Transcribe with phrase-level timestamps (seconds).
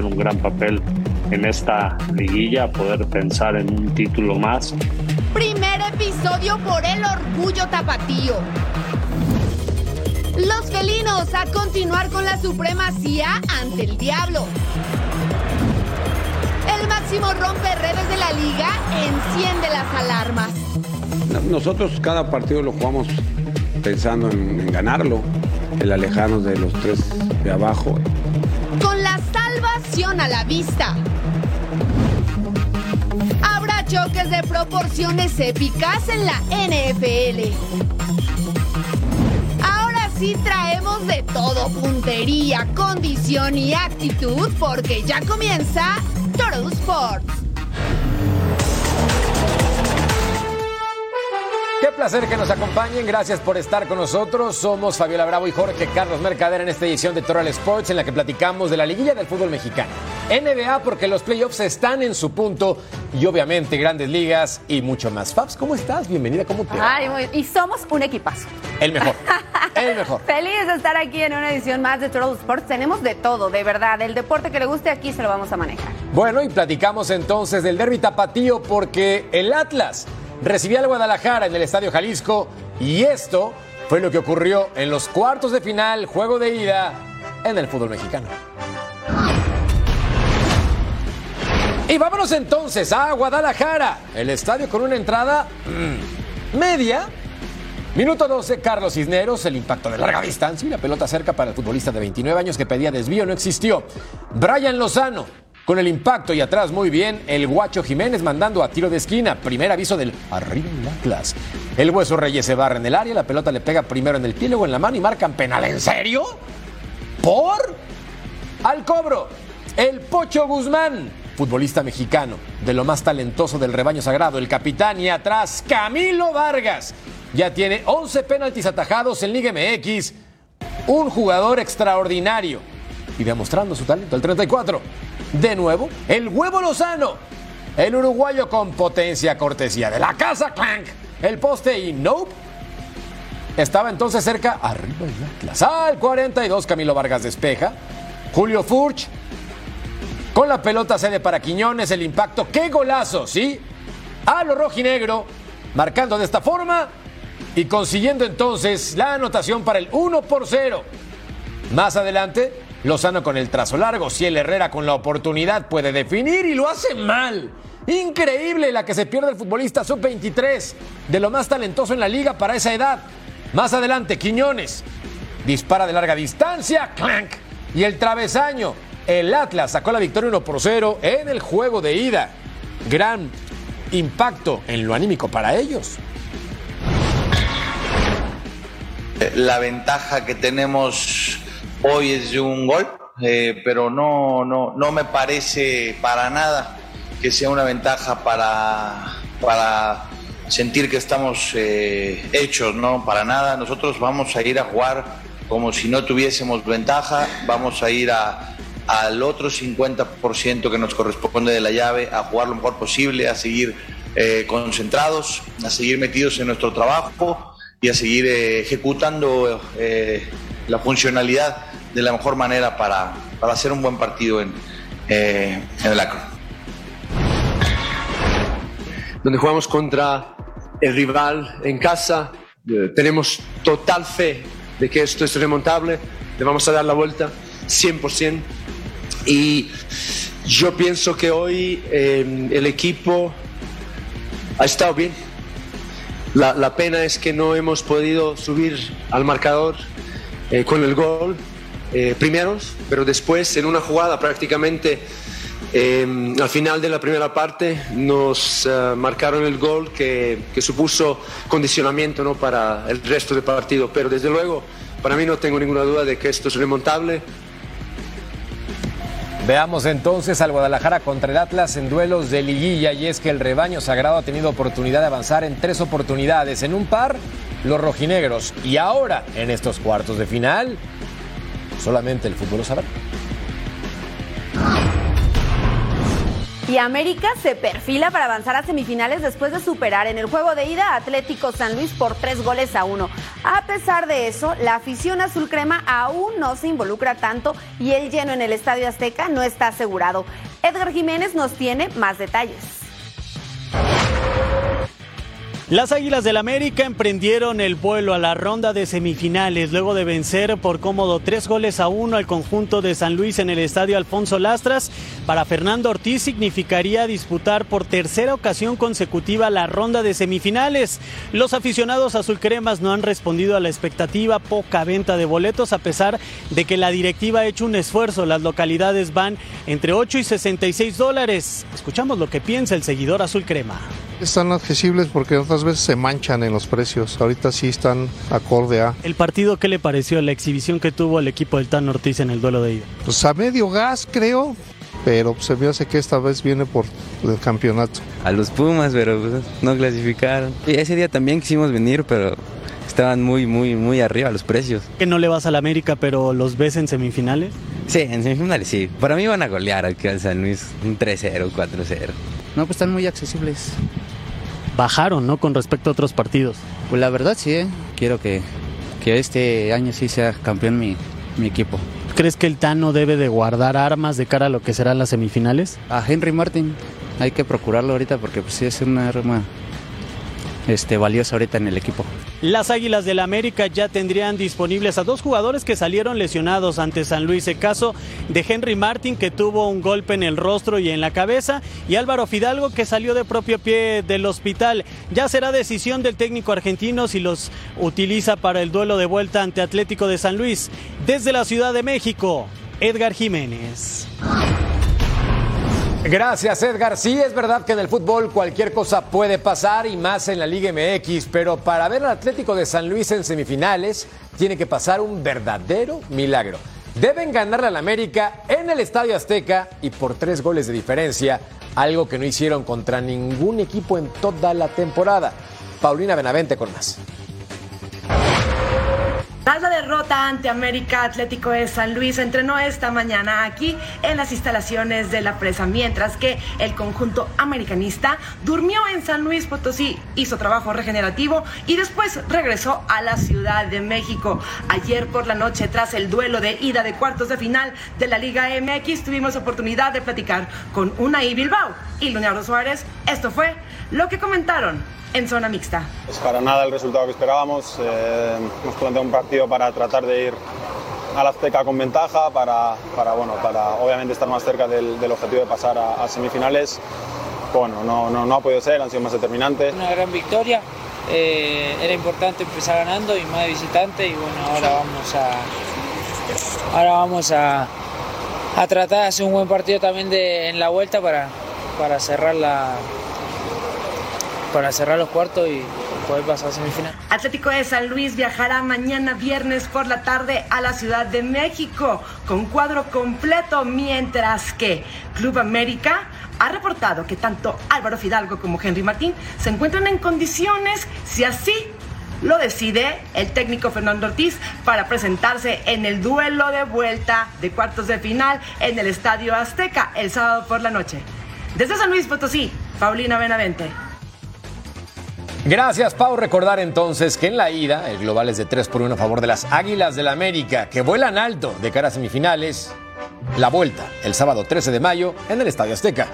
[0.00, 0.80] hacer un gran papel
[1.30, 4.74] en esta liguilla, poder pensar en un título más.
[5.34, 8.34] Primer episodio por el orgullo tapatío.
[10.36, 14.46] Los felinos a continuar con la supremacía ante el diablo.
[16.80, 18.68] El máximo rompe redes de la liga
[19.04, 20.50] enciende las alarmas.
[21.48, 23.06] Nosotros cada partido lo jugamos
[23.82, 25.20] pensando en, en ganarlo,
[25.80, 27.00] el alejarnos de los tres
[27.44, 27.98] de abajo.
[29.92, 30.96] A la vista.
[33.42, 37.52] Habrá choques de proporciones épicas en la NFL.
[39.62, 45.96] Ahora sí traemos de todo, puntería, condición y actitud, porque ya comienza
[46.36, 47.39] Toro Sports.
[51.80, 53.06] Qué placer que nos acompañen.
[53.06, 54.54] Gracias por estar con nosotros.
[54.56, 58.04] Somos Fabiola Bravo y Jorge Carlos Mercader en esta edición de Toral Sports en la
[58.04, 59.88] que platicamos de la liguilla del fútbol mexicano.
[60.28, 62.76] NBA porque los playoffs están en su punto
[63.18, 65.32] y obviamente grandes ligas y mucho más.
[65.32, 66.06] Fabs, ¿cómo estás?
[66.06, 66.96] Bienvenida, ¿cómo te va?
[66.96, 68.46] Ay, muy- y somos un equipazo.
[68.78, 69.14] El mejor.
[69.74, 70.20] El mejor.
[70.26, 72.66] Feliz de estar aquí en una edición más de Total Sports.
[72.66, 74.02] Tenemos de todo, de verdad.
[74.02, 75.92] El deporte que le guste aquí se lo vamos a manejar.
[76.12, 80.06] Bueno, y platicamos entonces del derby tapatío porque el Atlas
[80.42, 82.48] recibía al Guadalajara en el Estadio Jalisco
[82.80, 83.52] y esto
[83.88, 86.92] fue lo que ocurrió en los cuartos de final, juego de ida
[87.44, 88.28] en el fútbol mexicano.
[91.88, 97.08] Y vámonos entonces a Guadalajara, el estadio con una entrada mm, media.
[97.96, 101.56] Minuto 12, Carlos Cisneros, el impacto de larga distancia y la pelota cerca para el
[101.56, 103.82] futbolista de 29 años que pedía desvío no existió.
[104.32, 105.26] Brian Lozano,
[105.70, 109.36] con el impacto y atrás muy bien, el Guacho Jiménez mandando a tiro de esquina.
[109.36, 111.36] Primer aviso del arriba el Atlas.
[111.76, 114.34] El Hueso Reyes se barra en el área, la pelota le pega primero en el
[114.34, 115.64] pie, luego en la mano y marcan penal.
[115.64, 116.24] ¿En serio?
[117.22, 117.76] ¿Por?
[118.64, 119.28] Al cobro,
[119.76, 122.34] el Pocho Guzmán, futbolista mexicano,
[122.66, 126.94] de lo más talentoso del rebaño sagrado, el capitán y atrás Camilo Vargas.
[127.32, 130.14] Ya tiene 11 penaltis atajados en Liga MX,
[130.88, 132.58] un jugador extraordinario
[133.18, 134.80] y demostrando su talento, el 34.
[135.32, 137.14] De nuevo, el huevo Lozano,
[137.76, 140.86] el uruguayo con potencia cortesía de la casa Clank,
[141.22, 142.32] el poste y nope.
[143.56, 145.62] Estaba entonces cerca, arriba el Atlas.
[145.62, 147.72] Al 42, Camilo Vargas despeja.
[148.32, 149.08] Julio Furch
[150.32, 152.46] con la pelota cede para Quiñones, el impacto.
[152.50, 153.26] ¡Qué golazo!
[153.26, 153.60] ¿Sí?
[154.26, 155.26] A lo rojinegro,
[155.74, 156.88] marcando de esta forma
[157.56, 160.84] y consiguiendo entonces la anotación para el 1 por 0.
[161.74, 164.10] Más adelante, Lozano con el trazo largo.
[164.10, 167.50] Ciel Herrera con la oportunidad puede definir y lo hace mal.
[167.86, 170.72] Increíble la que se pierde el futbolista sub-23,
[171.08, 173.00] de lo más talentoso en la liga para esa edad.
[173.52, 174.84] Más adelante, Quiñones
[175.46, 177.30] dispara de larga distancia, clank.
[177.74, 178.74] Y el travesaño,
[179.06, 182.30] el Atlas sacó la victoria 1 por 0 en el juego de ida.
[182.88, 183.30] Gran
[183.92, 185.96] impacto en lo anímico para ellos.
[189.34, 191.38] La ventaja que tenemos
[191.82, 192.86] hoy es de un gol,
[193.22, 196.78] eh, pero no, no, no me parece para nada
[197.20, 200.04] que sea una ventaja para, para
[200.48, 203.56] sentir que estamos eh, hechos, no, para nada.
[203.56, 205.04] Nosotros vamos a ir a jugar
[205.48, 211.52] como si no tuviésemos ventaja, vamos a ir a, al otro 50% que nos corresponde
[211.52, 213.74] de la llave, a jugar lo mejor posible, a seguir
[214.14, 219.60] eh, concentrados, a seguir metidos en nuestro trabajo y a seguir eh, ejecutando
[220.68, 224.52] la funcionalidad de la mejor manera para, para hacer un buen partido en,
[225.08, 226.30] eh, en el Acro.
[229.22, 230.34] donde jugamos contra
[230.80, 232.32] el rival en casa.
[232.68, 234.42] Eh, tenemos total fe
[234.78, 235.98] de que esto es remontable,
[236.38, 237.30] le vamos a dar la vuelta
[237.66, 238.40] 100%.
[239.26, 239.70] Y
[240.46, 243.32] yo pienso que hoy eh, el equipo
[244.58, 245.12] ha estado bien.
[246.32, 248.78] La, la pena es que no hemos podido subir
[249.10, 249.74] al marcador
[250.50, 251.36] eh, con el gol
[251.92, 255.00] eh, primeros, pero después en una jugada prácticamente
[255.72, 261.20] eh, al final de la primera parte nos eh, marcaron el gol que, que supuso
[261.46, 262.34] condicionamiento ¿no?
[262.34, 264.62] para el resto del partido, pero desde luego
[265.02, 267.22] para mí no tengo ninguna duda de que esto es remontable.
[269.46, 273.40] Veamos entonces al Guadalajara contra el Atlas en duelos de liguilla y es que el
[273.40, 277.16] rebaño sagrado ha tenido oportunidad de avanzar en tres oportunidades, en un par
[277.64, 280.76] los rojinegros y ahora en estos cuartos de final
[281.80, 282.84] solamente el fútbol lo sabrá.
[286.70, 290.66] Y América se perfila para avanzar a semifinales después de superar en el juego de
[290.66, 293.10] ida Atlético San Luis por tres goles a uno.
[293.42, 298.08] A pesar de eso, la afición azul crema aún no se involucra tanto y el
[298.08, 300.24] lleno en el Estadio Azteca no está asegurado.
[300.62, 302.79] Edgar Jiménez nos tiene más detalles.
[305.70, 310.56] Las Águilas del América emprendieron el vuelo a la ronda de semifinales luego de vencer
[310.56, 314.40] por cómodo tres goles a uno al conjunto de San Luis en el estadio Alfonso
[314.40, 314.90] Lastras.
[315.26, 320.98] Para Fernando Ortiz significaría disputar por tercera ocasión consecutiva la ronda de semifinales.
[321.32, 326.18] Los aficionados azulcremas no han respondido a la expectativa, poca venta de boletos a pesar
[326.50, 328.26] de que la directiva ha hecho un esfuerzo.
[328.26, 329.38] Las localidades van
[329.68, 331.64] entre 8 y 66 dólares.
[331.72, 333.80] Escuchamos lo que piensa el seguidor azulcrema.
[334.20, 337.18] Están accesibles porque otras veces se manchan en los precios.
[337.20, 338.94] Ahorita sí están acorde a.
[339.02, 340.20] ¿El partido qué le pareció?
[340.20, 342.84] La exhibición que tuvo el equipo del Tan Ortiz en el duelo de ida.
[343.04, 344.54] Pues a medio gas, creo.
[345.06, 346.84] Pero se me hace que esta vez viene por
[347.24, 348.00] el campeonato.
[348.22, 350.52] A los Pumas, pero pues, no clasificaron.
[350.66, 352.36] Y ese día también quisimos venir, pero
[352.86, 354.82] estaban muy, muy, muy arriba los precios.
[354.98, 357.54] Que no le vas al América, pero los ves en semifinales.
[357.86, 358.90] Sí, en semifinales sí.
[359.00, 362.10] Para mí van a golear aquí al San Luis un 3-0, 4-0.
[362.56, 363.72] No, pues están muy accesibles.
[364.76, 365.36] Bajaron, ¿no?
[365.36, 366.56] Con respecto a otros partidos.
[366.88, 367.66] Pues la verdad sí, ¿eh?
[367.96, 368.40] quiero que,
[369.04, 370.96] que este año sí sea campeón mi,
[371.36, 371.78] mi equipo.
[372.16, 375.10] ¿Crees que el Tano debe de guardar armas de cara a lo que serán las
[375.10, 375.78] semifinales?
[375.88, 376.74] A Henry Martin
[377.18, 379.42] hay que procurarlo ahorita porque pues sí es una arma
[380.68, 382.04] este, valiosa ahorita en el equipo.
[382.42, 387.24] Las Águilas del América ya tendrían disponibles a dos jugadores que salieron lesionados ante San
[387.24, 387.46] Luis.
[387.48, 387.94] El caso
[388.28, 391.96] de Henry Martin, que tuvo un golpe en el rostro y en la cabeza, y
[391.96, 394.84] Álvaro Fidalgo, que salió de propio pie del hospital.
[395.12, 399.60] Ya será decisión del técnico argentino si los utiliza para el duelo de vuelta ante
[399.62, 400.70] Atlético de San Luis.
[401.06, 402.46] Desde la Ciudad de México,
[402.80, 404.06] Edgar Jiménez.
[406.04, 406.96] Gracias, Edgar.
[406.96, 410.46] Sí, es verdad que en el fútbol cualquier cosa puede pasar y más en la
[410.46, 414.06] Liga MX, pero para ver al Atlético de San Luis en semifinales
[414.38, 416.58] tiene que pasar un verdadero milagro.
[416.94, 421.38] Deben ganarle al América en el Estadio Azteca y por tres goles de diferencia,
[421.76, 425.34] algo que no hicieron contra ningún equipo en toda la temporada.
[425.82, 426.98] Paulina Benavente con más.
[429.44, 434.32] Tras la derrota ante América Atlético de San Luis, entrenó esta mañana aquí en las
[434.32, 440.36] instalaciones de la presa, mientras que el conjunto americanista durmió en San Luis Potosí, hizo
[440.36, 444.40] trabajo regenerativo y después regresó a la Ciudad de México.
[444.68, 448.18] Ayer por la noche, tras el duelo de ida de cuartos de final de la
[448.18, 452.84] Liga MX, tuvimos oportunidad de platicar con Unai Bilbao y Leonardo Suárez.
[453.06, 453.54] Esto fue
[453.90, 454.82] lo que comentaron
[455.12, 455.84] en zona mixta.
[456.08, 457.76] Es para nada el resultado que esperábamos.
[457.80, 460.34] Eh, hemos planteado un partido para tratar de ir
[461.16, 465.40] al Azteca con ventaja, para, para, bueno, para obviamente estar más cerca del, del objetivo
[465.40, 466.80] de pasar a, a semifinales.
[467.52, 469.74] Bueno, no, no, no, ha podido ser, han sido más determinantes.
[469.74, 470.60] Una gran victoria.
[471.10, 476.92] Eh, era importante empezar ganando y más de visitante y bueno, ahora vamos a, ahora
[476.92, 477.66] vamos a,
[478.56, 481.28] a tratar de hacer un buen partido también de, en la vuelta para,
[481.80, 482.74] para cerrar la,
[484.52, 485.62] para cerrar los cuartos y
[486.06, 486.92] poder pasar a semifinal.
[487.08, 492.02] Atlético de San Luis viajará mañana viernes por la tarde a la Ciudad de México
[492.26, 494.84] con cuadro completo, mientras que
[495.14, 496.08] Club América
[496.38, 501.54] ha reportado que tanto Álvaro Fidalgo como Henry Martín se encuentran en condiciones, si así
[502.20, 507.86] lo decide el técnico Fernando Ortiz para presentarse en el duelo de vuelta de cuartos
[507.86, 511.00] de final en el Estadio Azteca el sábado por la noche.
[511.56, 513.70] Desde San Luis Potosí, Paulina Benavente.
[515.44, 516.16] Gracias, Pau.
[516.16, 519.20] Recordar entonces que en la ida el global es de 3 por 1 a favor
[519.20, 522.72] de las Águilas del la América, que vuelan alto de cara a semifinales.
[523.38, 526.08] La vuelta el sábado 13 de mayo en el Estadio Azteca.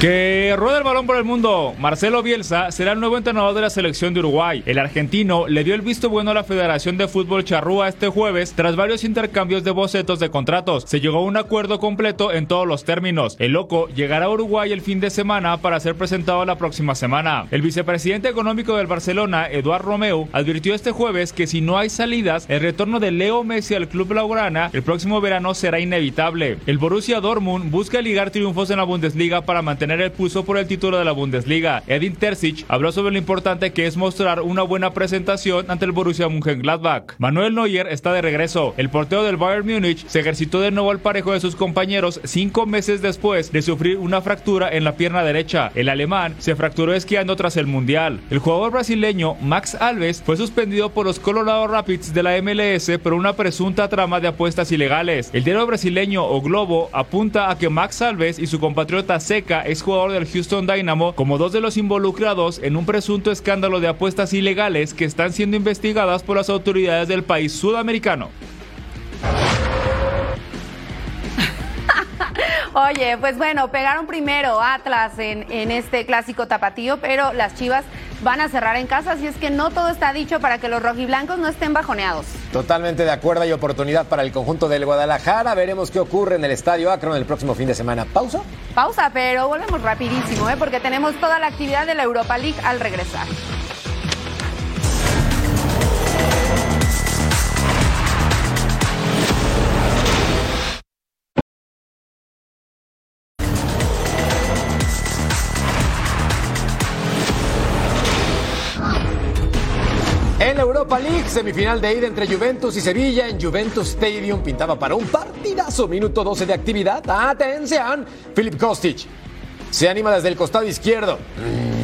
[0.00, 1.74] Que rueda el balón por el mundo.
[1.78, 4.62] Marcelo Bielsa será el nuevo entrenador de la selección de Uruguay.
[4.64, 8.54] El argentino le dio el visto bueno a la Federación de Fútbol Charrúa este jueves
[8.56, 10.84] tras varios intercambios de bocetos de contratos.
[10.86, 13.36] Se llegó a un acuerdo completo en todos los términos.
[13.38, 17.44] El loco llegará a Uruguay el fin de semana para ser presentado la próxima semana.
[17.50, 22.46] El vicepresidente económico del Barcelona, Eduard Romeu, advirtió este jueves que si no hay salidas,
[22.48, 26.56] el retorno de Leo Messi al club blaugrana el próximo verano será inevitable.
[26.66, 30.56] El Borussia Dortmund busca ligar triunfos en la Bundesliga para mantener mantener el pulso por
[30.56, 31.82] el título de la Bundesliga.
[31.88, 36.28] Edin Terzic habló sobre lo importante que es mostrar una buena presentación ante el Borussia
[36.28, 37.14] Mönchengladbach.
[37.18, 38.72] Manuel Neuer está de regreso.
[38.76, 42.66] El portero del Bayern Múnich se ejercitó de nuevo al parejo de sus compañeros cinco
[42.66, 45.72] meses después de sufrir una fractura en la pierna derecha.
[45.74, 48.20] El alemán se fracturó esquiando tras el Mundial.
[48.30, 53.14] El jugador brasileño Max Alves fue suspendido por los Colorado Rapids de la MLS por
[53.14, 55.30] una presunta trama de apuestas ilegales.
[55.32, 59.79] El diario brasileño O Globo apunta a que Max Alves y su compatriota Seca, ex
[59.82, 64.32] jugador del Houston Dynamo, como dos de los involucrados en un presunto escándalo de apuestas
[64.32, 68.30] ilegales que están siendo investigadas por las autoridades del país sudamericano.
[72.72, 77.84] Oye, pues bueno, pegaron primero Atlas en, en, este clásico tapatío, pero las Chivas
[78.22, 80.82] van a cerrar en casa, así es que no todo está dicho para que los
[80.82, 82.26] rojiblancos no estén bajoneados.
[82.52, 85.54] Totalmente de acuerdo, hay oportunidad para el conjunto del Guadalajara.
[85.54, 88.04] Veremos qué ocurre en el Estadio Akron el próximo fin de semana.
[88.04, 88.40] ¿Pausa?
[88.74, 90.56] Pausa, pero volvemos rapidísimo, ¿eh?
[90.58, 93.26] porque tenemos toda la actividad de la Europa League al regresar.
[110.90, 115.86] Europa semifinal de ida entre Juventus y Sevilla en Juventus Stadium pintaba para un partidazo.
[115.86, 117.08] Minuto 12 de actividad.
[117.08, 118.04] Atención,
[118.34, 119.06] Filip Kostic.
[119.70, 121.18] Se anima desde el costado izquierdo.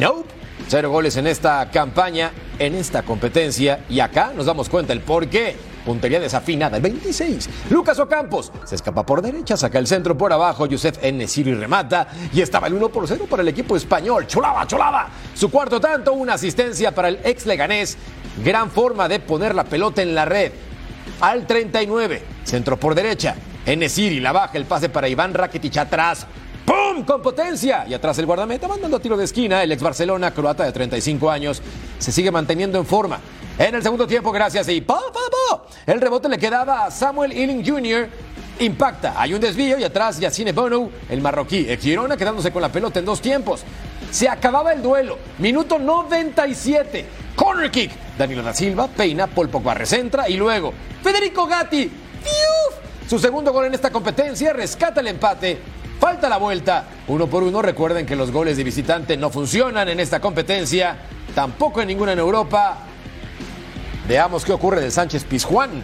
[0.01, 0.29] Nope.
[0.67, 3.85] Cero goles en esta campaña, en esta competencia.
[3.89, 5.55] Y acá nos damos cuenta el por qué.
[5.87, 7.49] Puntería desafinada, el 26.
[7.69, 10.65] Lucas Ocampos se escapa por derecha, saca el centro por abajo.
[10.65, 12.09] Yusef Enesiri remata.
[12.33, 14.27] Y estaba el 1 por 0 para el equipo español.
[14.27, 15.07] Cholaba, cholaba.
[15.33, 17.97] Su cuarto tanto, una asistencia para el ex leganés.
[18.43, 20.51] Gran forma de poner la pelota en la red.
[21.21, 23.35] Al 39, centro por derecha.
[23.65, 26.27] Enesiri la baja, el pase para Iván Rakitic atrás.
[26.65, 27.05] ¡Pum!
[27.05, 27.85] Con potencia.
[27.87, 29.63] Y atrás el guardameta mandando tiro de esquina.
[29.63, 31.61] El ex Barcelona, croata de 35 años,
[31.97, 33.21] se sigue manteniendo en forma.
[33.57, 35.46] En el segundo tiempo, gracias y ¡pa, pa, pa!
[35.85, 38.09] El rebote le quedaba a Samuel Ealing Jr.
[38.59, 39.13] Impacta.
[39.15, 43.05] Hay un desvío y atrás Yacine Bono, el marroquí, Girona, quedándose con la pelota en
[43.05, 43.63] dos tiempos.
[44.11, 45.17] Se acababa el duelo.
[45.37, 47.05] Minuto 97.
[47.35, 47.91] Corner kick.
[48.17, 51.91] Danilo da Silva peina, Paul Pogba recentra y luego Federico Gatti.
[53.07, 55.57] Su segundo gol en esta competencia rescata el empate.
[55.99, 56.85] Falta la vuelta.
[57.07, 57.61] Uno por uno.
[57.61, 60.97] Recuerden que los goles de visitante no funcionan en esta competencia.
[61.33, 62.86] Tampoco en ninguna en Europa.
[64.07, 65.83] Veamos qué ocurre del Sánchez Pizjuán.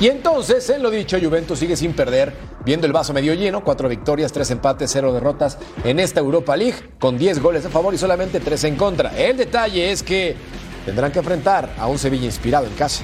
[0.00, 2.32] Y entonces, en lo dicho, Juventus sigue sin perder,
[2.64, 6.76] viendo el vaso medio lleno, cuatro victorias, tres empates, cero derrotas en esta Europa League,
[6.98, 9.10] con 10 goles a favor y solamente tres en contra.
[9.18, 10.36] El detalle es que
[10.86, 13.02] tendrán que enfrentar a un Sevilla inspirado en casa.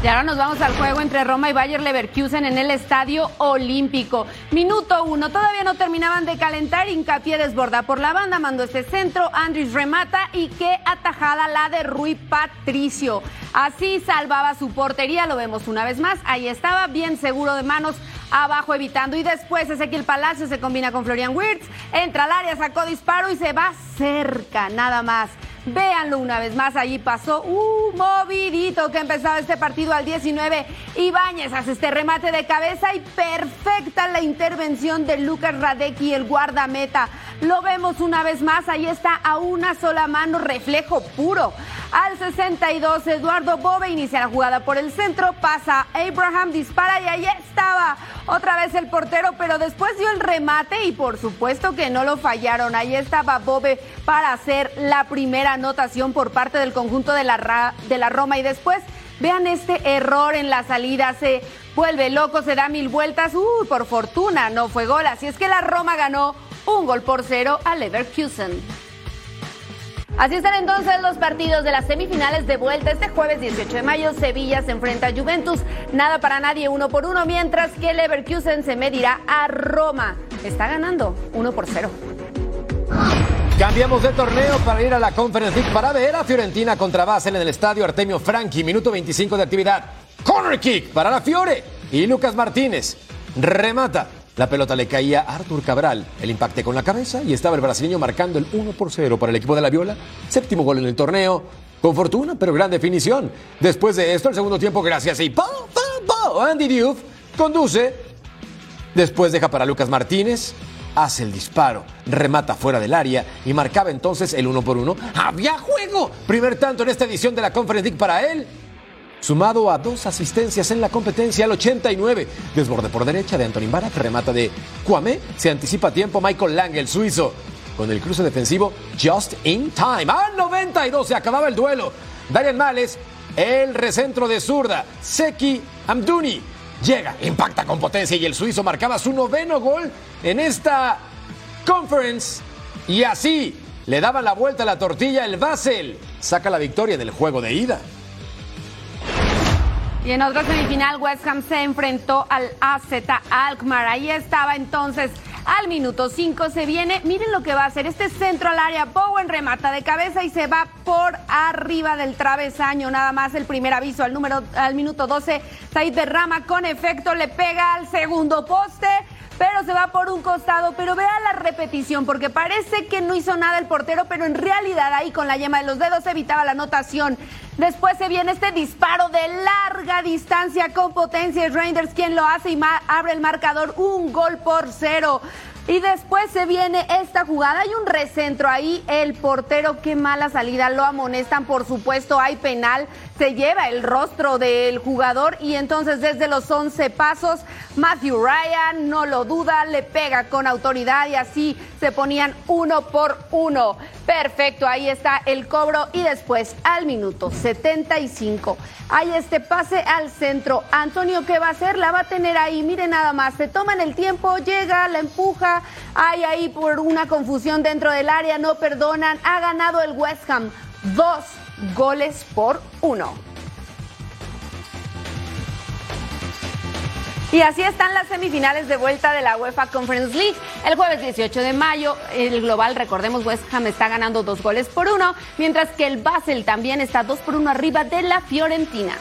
[0.00, 4.28] Y ahora nos vamos al juego entre Roma y Bayer Leverkusen en el Estadio Olímpico.
[4.52, 9.28] Minuto uno, todavía no terminaban de calentar, hincapié desborda por la banda, mandó este centro,
[9.34, 10.30] Andrés remata.
[10.32, 13.24] Y qué atajada la de Rui Patricio.
[13.52, 17.96] Así salvaba su portería, lo vemos una vez más, ahí estaba bien seguro de manos
[18.30, 19.16] abajo evitando.
[19.16, 23.36] Y después Ezequiel Palacio se combina con Florian Wirtz, entra al área, sacó disparo y
[23.36, 25.30] se va cerca, nada más.
[25.74, 30.66] Véanlo una vez más, allí pasó un movidito que empezaba este partido al 19.
[30.96, 37.08] Ibáñez hace este remate de cabeza y perfecta la intervención de Lucas Radecki, el guardameta.
[37.42, 41.52] Lo vemos una vez más, ahí está a una sola mano, reflejo puro.
[41.92, 47.26] Al 62, Eduardo Bove inicia la jugada por el centro, pasa Abraham, dispara y ahí
[48.26, 52.16] otra vez el portero, pero después dio el remate y por supuesto que no lo
[52.16, 52.74] fallaron.
[52.74, 57.98] Ahí estaba Bove para hacer la primera anotación por parte del conjunto de la, de
[57.98, 58.82] la Roma y después
[59.20, 61.42] vean este error en la salida, se
[61.74, 65.48] vuelve loco, se da mil vueltas, uy, por fortuna no fue gol, así es que
[65.48, 66.34] la Roma ganó
[66.66, 68.87] un gol por cero a Leverkusen.
[70.18, 72.90] Así están entonces los partidos de las semifinales de vuelta.
[72.90, 75.60] Este jueves 18 de mayo, Sevilla se enfrenta a Juventus.
[75.92, 80.16] Nada para nadie, uno por uno, mientras que Leverkusen se medirá a Roma.
[80.42, 81.88] Está ganando uno por cero.
[83.60, 87.36] Cambiamos de torneo para ir a la Conference League para ver a Fiorentina contra Basel
[87.36, 88.64] en el estadio Artemio Franchi.
[88.64, 89.84] Minuto 25 de actividad.
[90.24, 91.62] Corner kick para la Fiore.
[91.92, 92.96] Y Lucas Martínez
[93.36, 94.08] remata.
[94.38, 96.06] La pelota le caía a Artur Cabral.
[96.22, 99.30] El impacte con la cabeza y estaba el brasileño marcando el 1 por 0 para
[99.30, 99.96] el equipo de la Viola.
[100.28, 101.42] Séptimo gol en el torneo.
[101.82, 103.32] Con fortuna, pero gran definición.
[103.58, 106.98] Después de esto, el segundo tiempo, gracias y pa, pa, pa, Andy Diouf
[107.36, 107.94] conduce.
[108.94, 110.54] Después deja para Lucas Martínez.
[110.94, 114.96] Hace el disparo, remata fuera del área y marcaba entonces el uno por uno.
[115.14, 116.10] ¡Había juego!
[116.26, 118.46] Primer tanto en esta edición de la Conference League para él.
[119.20, 122.28] Sumado a dos asistencias en la competencia al 89.
[122.54, 124.50] Desborde por derecha de Antonin Barak, remata de
[124.84, 127.32] Kwame, se anticipa a tiempo Michael Lang, el suizo,
[127.76, 130.06] con el cruce defensivo just in time.
[130.12, 131.92] Al 92 se acababa el duelo.
[132.28, 132.98] Darian Males,
[133.36, 136.40] el recentro de zurda, Seki Amduni,
[136.82, 139.90] llega, impacta con potencia y el suizo marcaba su noveno gol
[140.22, 140.98] en esta
[141.66, 142.42] conference.
[142.86, 143.54] Y así
[143.86, 145.98] le daba la vuelta a la tortilla el Basel.
[146.20, 147.80] Saca la victoria en el juego de ida.
[150.08, 152.94] Y en otra semifinal, West Ham se enfrentó al AZ
[153.30, 153.88] Alkmaar.
[153.88, 155.10] Ahí estaba entonces
[155.44, 157.02] al minuto 5 se viene.
[157.04, 157.86] Miren lo que va a hacer.
[157.86, 158.86] Este centro al área.
[158.86, 162.90] Bowen remata de cabeza y se va por arriba del travesaño.
[162.90, 165.42] Nada más el primer aviso al número al minuto 12.
[165.74, 168.88] Said derrama con efecto, le pega al segundo poste
[169.38, 170.72] pero se va por un costado.
[170.72, 174.92] Pero vea la repetición, porque parece que no hizo nada el portero, pero en realidad
[174.92, 177.16] ahí con la yema de los dedos evitaba la anotación.
[177.56, 181.48] Después se viene este disparo de larga distancia con potencia.
[181.48, 185.20] Reinders quien lo hace y abre el marcador un gol por cero.
[185.68, 187.60] Y después se viene esta jugada.
[187.60, 188.82] Hay un recentro ahí.
[188.88, 190.70] El portero, qué mala salida.
[190.70, 192.18] Lo amonestan, por supuesto.
[192.18, 192.86] Hay penal.
[193.18, 195.36] Se lleva el rostro del jugador.
[195.40, 197.40] Y entonces, desde los 11 pasos,
[197.76, 199.66] Matthew Ryan no lo duda.
[199.66, 201.06] Le pega con autoridad.
[201.06, 203.76] Y así se ponían uno por uno.
[204.06, 204.66] Perfecto.
[204.66, 205.88] Ahí está el cobro.
[205.92, 208.56] Y después, al minuto 75,
[208.88, 210.64] hay este pase al centro.
[210.70, 211.78] Antonio, ¿qué va a hacer?
[211.78, 212.62] La va a tener ahí.
[212.62, 213.34] Mire nada más.
[213.34, 214.38] Se toman el tiempo.
[214.38, 215.62] Llega, la empuja
[215.94, 219.18] hay ahí por una confusión dentro del área, no perdonan.
[219.24, 220.50] Ha ganado el West Ham
[220.94, 221.24] dos
[221.74, 223.14] goles por uno.
[227.30, 230.36] Y así están las semifinales de vuelta de la UEFA Conference League.
[230.66, 234.88] El jueves 18 de mayo, el global, recordemos, West Ham está ganando dos goles por
[234.88, 238.94] uno, mientras que el Basel también está dos por uno arriba de la Fiorentina.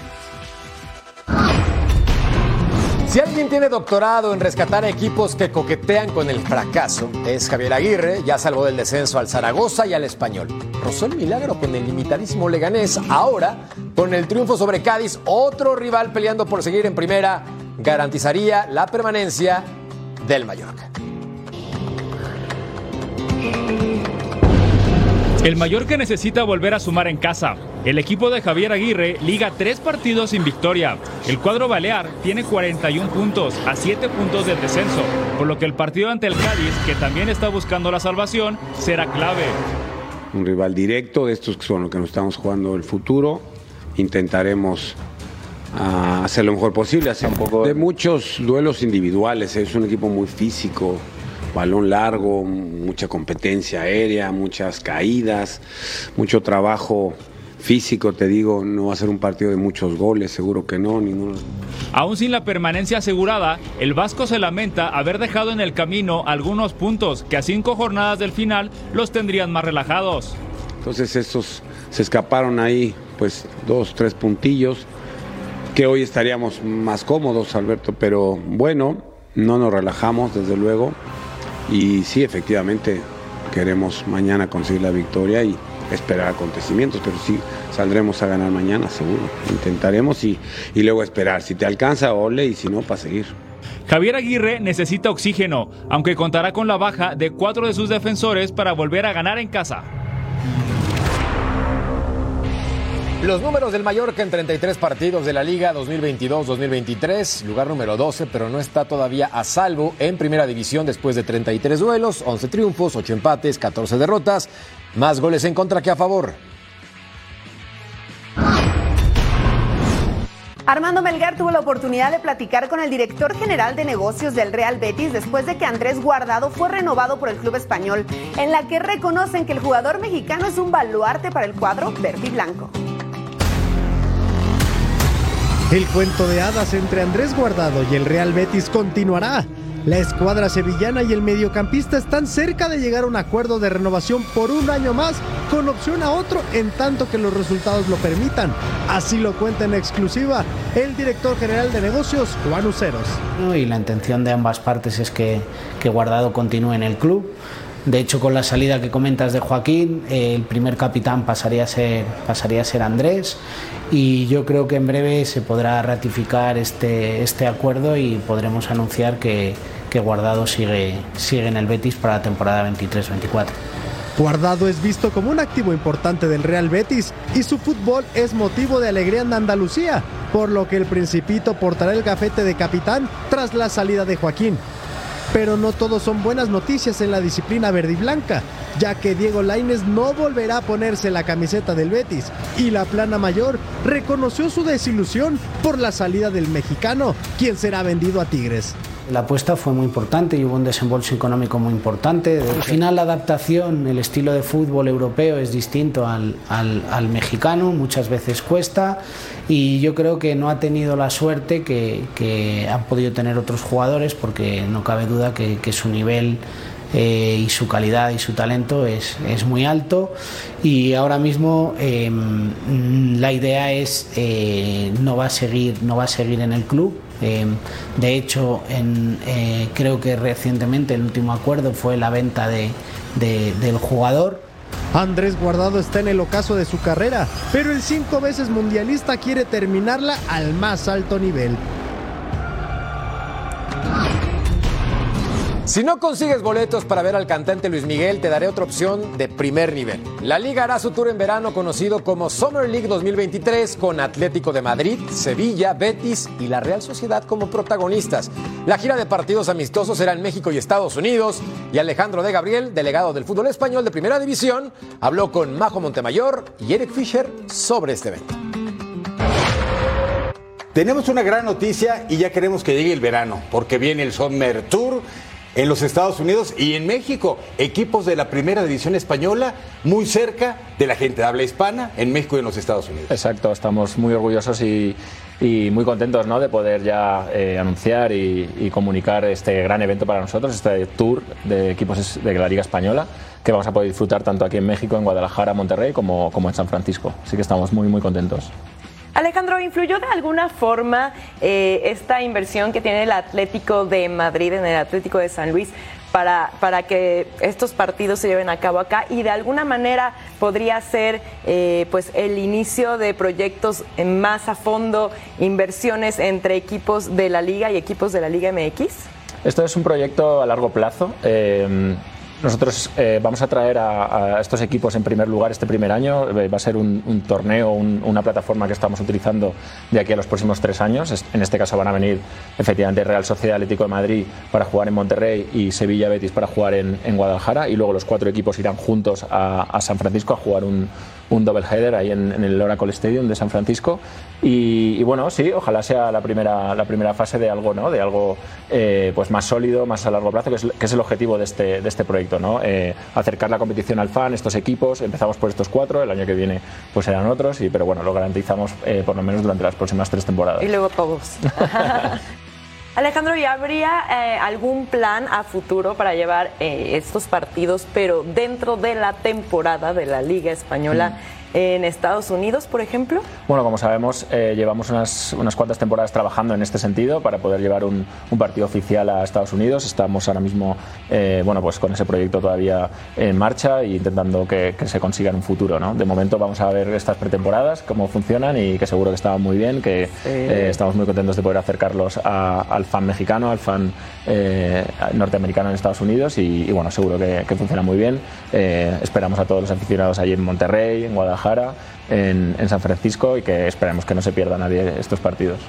[3.08, 8.22] Si alguien tiene doctorado en rescatar equipos que coquetean con el fracaso, es Javier Aguirre,
[8.26, 10.50] ya salvó del descenso al Zaragoza y al Español.
[10.84, 13.00] Rozó el milagro con el limitadísimo Leganés.
[13.10, 17.44] Ahora, con el triunfo sobre Cádiz, otro rival peleando por seguir en primera,
[17.78, 19.64] garantizaría la permanencia
[20.28, 20.90] del Mallorca.
[25.44, 27.56] El Mallorca necesita volver a sumar en casa.
[27.86, 30.98] El equipo de Javier Aguirre liga tres partidos sin victoria.
[31.26, 35.04] El cuadro balear tiene 41 puntos a 7 puntos del descenso,
[35.38, 39.10] por lo que el partido ante el Cádiz, que también está buscando la salvación, será
[39.14, 39.46] clave.
[40.34, 43.40] Un rival directo de estos que son los que nos estamos jugando el futuro.
[43.96, 44.96] Intentaremos
[45.76, 49.56] ah, hacer lo mejor posible, hacer un poco de muchos duelos individuales.
[49.56, 50.98] Es un equipo muy físico,
[51.54, 55.62] balón largo, mucha competencia aérea, muchas caídas,
[56.16, 57.14] mucho trabajo
[57.60, 61.02] físico, te digo, no va a ser un partido de muchos goles, seguro que no,
[61.02, 61.38] ninguno.
[61.92, 66.74] Aún sin la permanencia asegurada, el Vasco se lamenta haber dejado en el camino algunos
[66.74, 70.36] puntos que a cinco jornadas del final los tendrían más relajados.
[70.78, 74.86] Entonces estos se escaparon ahí, pues dos, tres puntillos,
[75.78, 78.98] que hoy estaríamos más cómodos, Alberto, pero bueno,
[79.36, 80.92] no nos relajamos, desde luego.
[81.72, 83.00] Y sí, efectivamente,
[83.54, 85.56] queremos mañana conseguir la victoria y
[85.92, 87.38] esperar acontecimientos, pero sí
[87.72, 89.22] saldremos a ganar mañana, seguro.
[89.52, 90.40] Intentaremos y,
[90.74, 91.44] y luego esperar.
[91.44, 93.28] Si te alcanza, ole, y si no, para seguir.
[93.88, 98.72] Javier Aguirre necesita oxígeno, aunque contará con la baja de cuatro de sus defensores para
[98.72, 99.84] volver a ganar en casa.
[103.24, 108.48] Los números del Mallorca en 33 partidos de la Liga 2022-2023, lugar número 12, pero
[108.48, 113.14] no está todavía a salvo en primera división después de 33 duelos, 11 triunfos, 8
[113.14, 114.48] empates, 14 derrotas,
[114.96, 116.36] más goles en contra que a favor.
[120.68, 124.78] Armando Melgar tuvo la oportunidad de platicar con el director general de negocios del Real
[124.78, 128.06] Betis después de que Andrés Guardado fue renovado por el club español,
[128.38, 132.28] en la que reconocen que el jugador mexicano es un baluarte para el cuadro verde
[132.28, 132.70] y blanco.
[135.70, 139.46] El cuento de hadas entre Andrés Guardado y el Real Betis continuará.
[139.86, 144.24] La escuadra sevillana y el mediocampista están cerca de llegar a un acuerdo de renovación
[144.34, 145.18] por un año más,
[145.52, 148.54] con opción a otro en tanto que los resultados lo permitan.
[148.88, 153.06] Así lo cuenta en exclusiva el director general de negocios, Juan Uceros.
[153.54, 155.42] Y la intención de ambas partes es que,
[155.82, 157.30] que Guardado continúe en el club.
[157.88, 162.82] De hecho, con la salida que comentas de Joaquín, el primer capitán pasaría a ser,
[162.82, 163.38] Andrés
[163.92, 169.20] y yo creo que en breve se podrá ratificar este, este acuerdo y podremos anunciar
[169.20, 169.56] que,
[169.90, 173.46] que Guardado sigue, sigue en el Betis para la temporada 23-24.
[174.18, 178.82] Guardado es visto como un activo importante del Real Betis y su fútbol es motivo
[178.82, 183.54] de alegría en Andalucía, por lo que el Principito portará el gafete de capitán tras
[183.54, 184.58] la salida de Joaquín.
[185.34, 188.42] Pero no todo son buenas noticias en la disciplina verde y blanca,
[188.80, 193.18] ya que Diego Lainez no volverá a ponerse la camiseta del Betis y la plana
[193.18, 198.76] mayor reconoció su desilusión por la salida del mexicano, quien será vendido a Tigres.
[199.12, 202.42] La apuesta fue muy importante y hubo un desembolso económico muy importante.
[202.42, 207.72] Al final la adaptación, el estilo de fútbol europeo es distinto al, al, al mexicano,
[207.72, 209.00] muchas veces cuesta
[209.48, 213.62] y yo creo que no ha tenido la suerte que, que han podido tener otros
[213.62, 216.38] jugadores porque no cabe duda que, que su nivel
[216.94, 220.14] eh, y su calidad y su talento es, es muy alto.
[220.64, 222.10] Y ahora mismo eh,
[223.18, 227.00] la idea es eh, no va a seguir no va a seguir en el club.
[227.22, 227.46] Eh,
[227.98, 232.70] de hecho eh, creo que recientemente el último acuerdo fue la venta de,
[233.20, 234.44] del jugador.
[234.94, 239.46] Andrés Guardado está en el ocaso de su carrera, pero el cinco veces mundialista quiere
[239.46, 241.58] terminarla al más alto nivel.
[245.68, 249.28] Si no consigues boletos para ver al cantante Luis Miguel, te daré otra opción de
[249.28, 250.02] primer nivel.
[250.22, 254.62] La liga hará su tour en verano conocido como Summer League 2023 con Atlético de
[254.62, 258.32] Madrid, Sevilla, Betis y la Real Sociedad como protagonistas.
[258.66, 261.42] La gira de partidos amistosos será en México y Estados Unidos
[261.74, 266.46] y Alejandro de Gabriel, delegado del fútbol español de Primera División, habló con Majo Montemayor
[266.66, 268.36] y Eric Fischer sobre este evento.
[270.78, 274.62] Tenemos una gran noticia y ya queremos que llegue el verano, porque viene el Summer
[274.70, 275.02] Tour
[275.58, 277.40] en los Estados Unidos y en México.
[277.58, 282.36] Equipos de la primera división española muy cerca de la gente habla hispana en México
[282.38, 283.10] y en los Estados Unidos.
[283.10, 284.96] Exacto, estamos muy orgullosos y,
[285.42, 286.40] muy contentos ¿no?
[286.40, 291.24] de poder ya eh, anunciar y, y, comunicar este gran evento para nosotros, este tour
[291.44, 293.08] de equipos de la Liga Española
[293.44, 296.56] que vamos a poder disfrutar tanto aquí en México, en Guadalajara, Monterrey, como, como en
[296.56, 297.14] San Francisco.
[297.24, 298.52] Así que estamos muy, muy contentos.
[299.18, 304.64] Alejandro, ¿influyó de alguna forma eh, esta inversión que tiene el Atlético de Madrid en
[304.64, 305.70] el Atlético de San Luis
[306.12, 310.80] para, para que estos partidos se lleven a cabo acá y de alguna manera podría
[310.82, 317.42] ser eh, pues el inicio de proyectos más a fondo, inversiones entre equipos de la
[317.42, 318.94] liga y equipos de la Liga MX?
[319.44, 321.12] Esto es un proyecto a largo plazo.
[321.24, 321.96] Eh,
[322.44, 326.30] nosotros eh, vamos a traer a, estos equipos en primer lugar este primer año.
[326.30, 329.54] Eh, va a ser un, torneo, un, una plataforma que estamos utilizando
[329.90, 331.24] de aquí a los próximos tres años.
[331.34, 332.20] En este caso van a venir
[332.58, 336.76] efectivamente Real Sociedad Atlético de Madrid para jugar en Monterrey y Sevilla Betis para jugar
[336.76, 337.70] en, en Guadalajara.
[337.70, 340.90] Y luego los cuatro equipos irán juntos a, a San Francisco a jugar un,
[341.30, 344.00] un double header ahí en, en, el Oracle Stadium de San Francisco.
[344.42, 347.92] Y, y, bueno, sí, ojalá sea la primera, la primera fase de algo, ¿no?
[347.92, 348.38] de algo
[348.70, 351.44] eh, pues más sólido, más a largo plazo, que es, que es el objetivo de
[351.44, 352.40] este, de este proyecto.
[352.40, 352.60] ¿no?
[352.64, 355.02] Eh, acercar la competición al fan, estos equipos.
[355.02, 356.62] Empezamos por estos cuatro, el año que viene
[356.94, 360.10] pues serán otros, y, pero bueno, lo garantizamos eh, por lo menos durante las próximas
[360.10, 360.64] tres temporadas.
[360.64, 361.38] Y luego todos.
[362.98, 368.76] Alejandro, ¿y habría eh, algún plan a futuro para llevar eh, estos partidos, pero dentro
[368.76, 371.12] de la temporada de la Liga Española?
[371.12, 373.22] Mm en Estados Unidos, por ejemplo?
[373.48, 377.62] Bueno, como sabemos, eh, llevamos unas, unas, cuantas temporadas trabajando en este sentido para poder
[377.62, 379.86] llevar un, un partido oficial a Estados Unidos.
[379.86, 380.78] Estamos ahora mismo,
[381.10, 385.30] eh, bueno, pues con ese proyecto todavía en marcha e intentando que, que, se consiga
[385.30, 385.94] en un futuro, ¿no?
[385.96, 389.58] De momento vamos a ver estas pretemporadas, cómo funcionan y que seguro que estaban muy
[389.58, 390.30] bien, que sí.
[390.30, 393.92] eh, estamos muy contentos de poder acercarlos a, al fan mexicano, al fan
[394.26, 394.84] eh,
[395.14, 398.20] norteamericano en Estados Unidos y, y bueno, seguro que, que, funciona muy bien.
[398.52, 401.74] Eh, esperamos a todos los aficionados allí en Monterrey, en Guadalajara, Guadalajara,
[402.10, 405.60] en, en, San Francisco y que esperemos que no se pierda nadie estos partidos.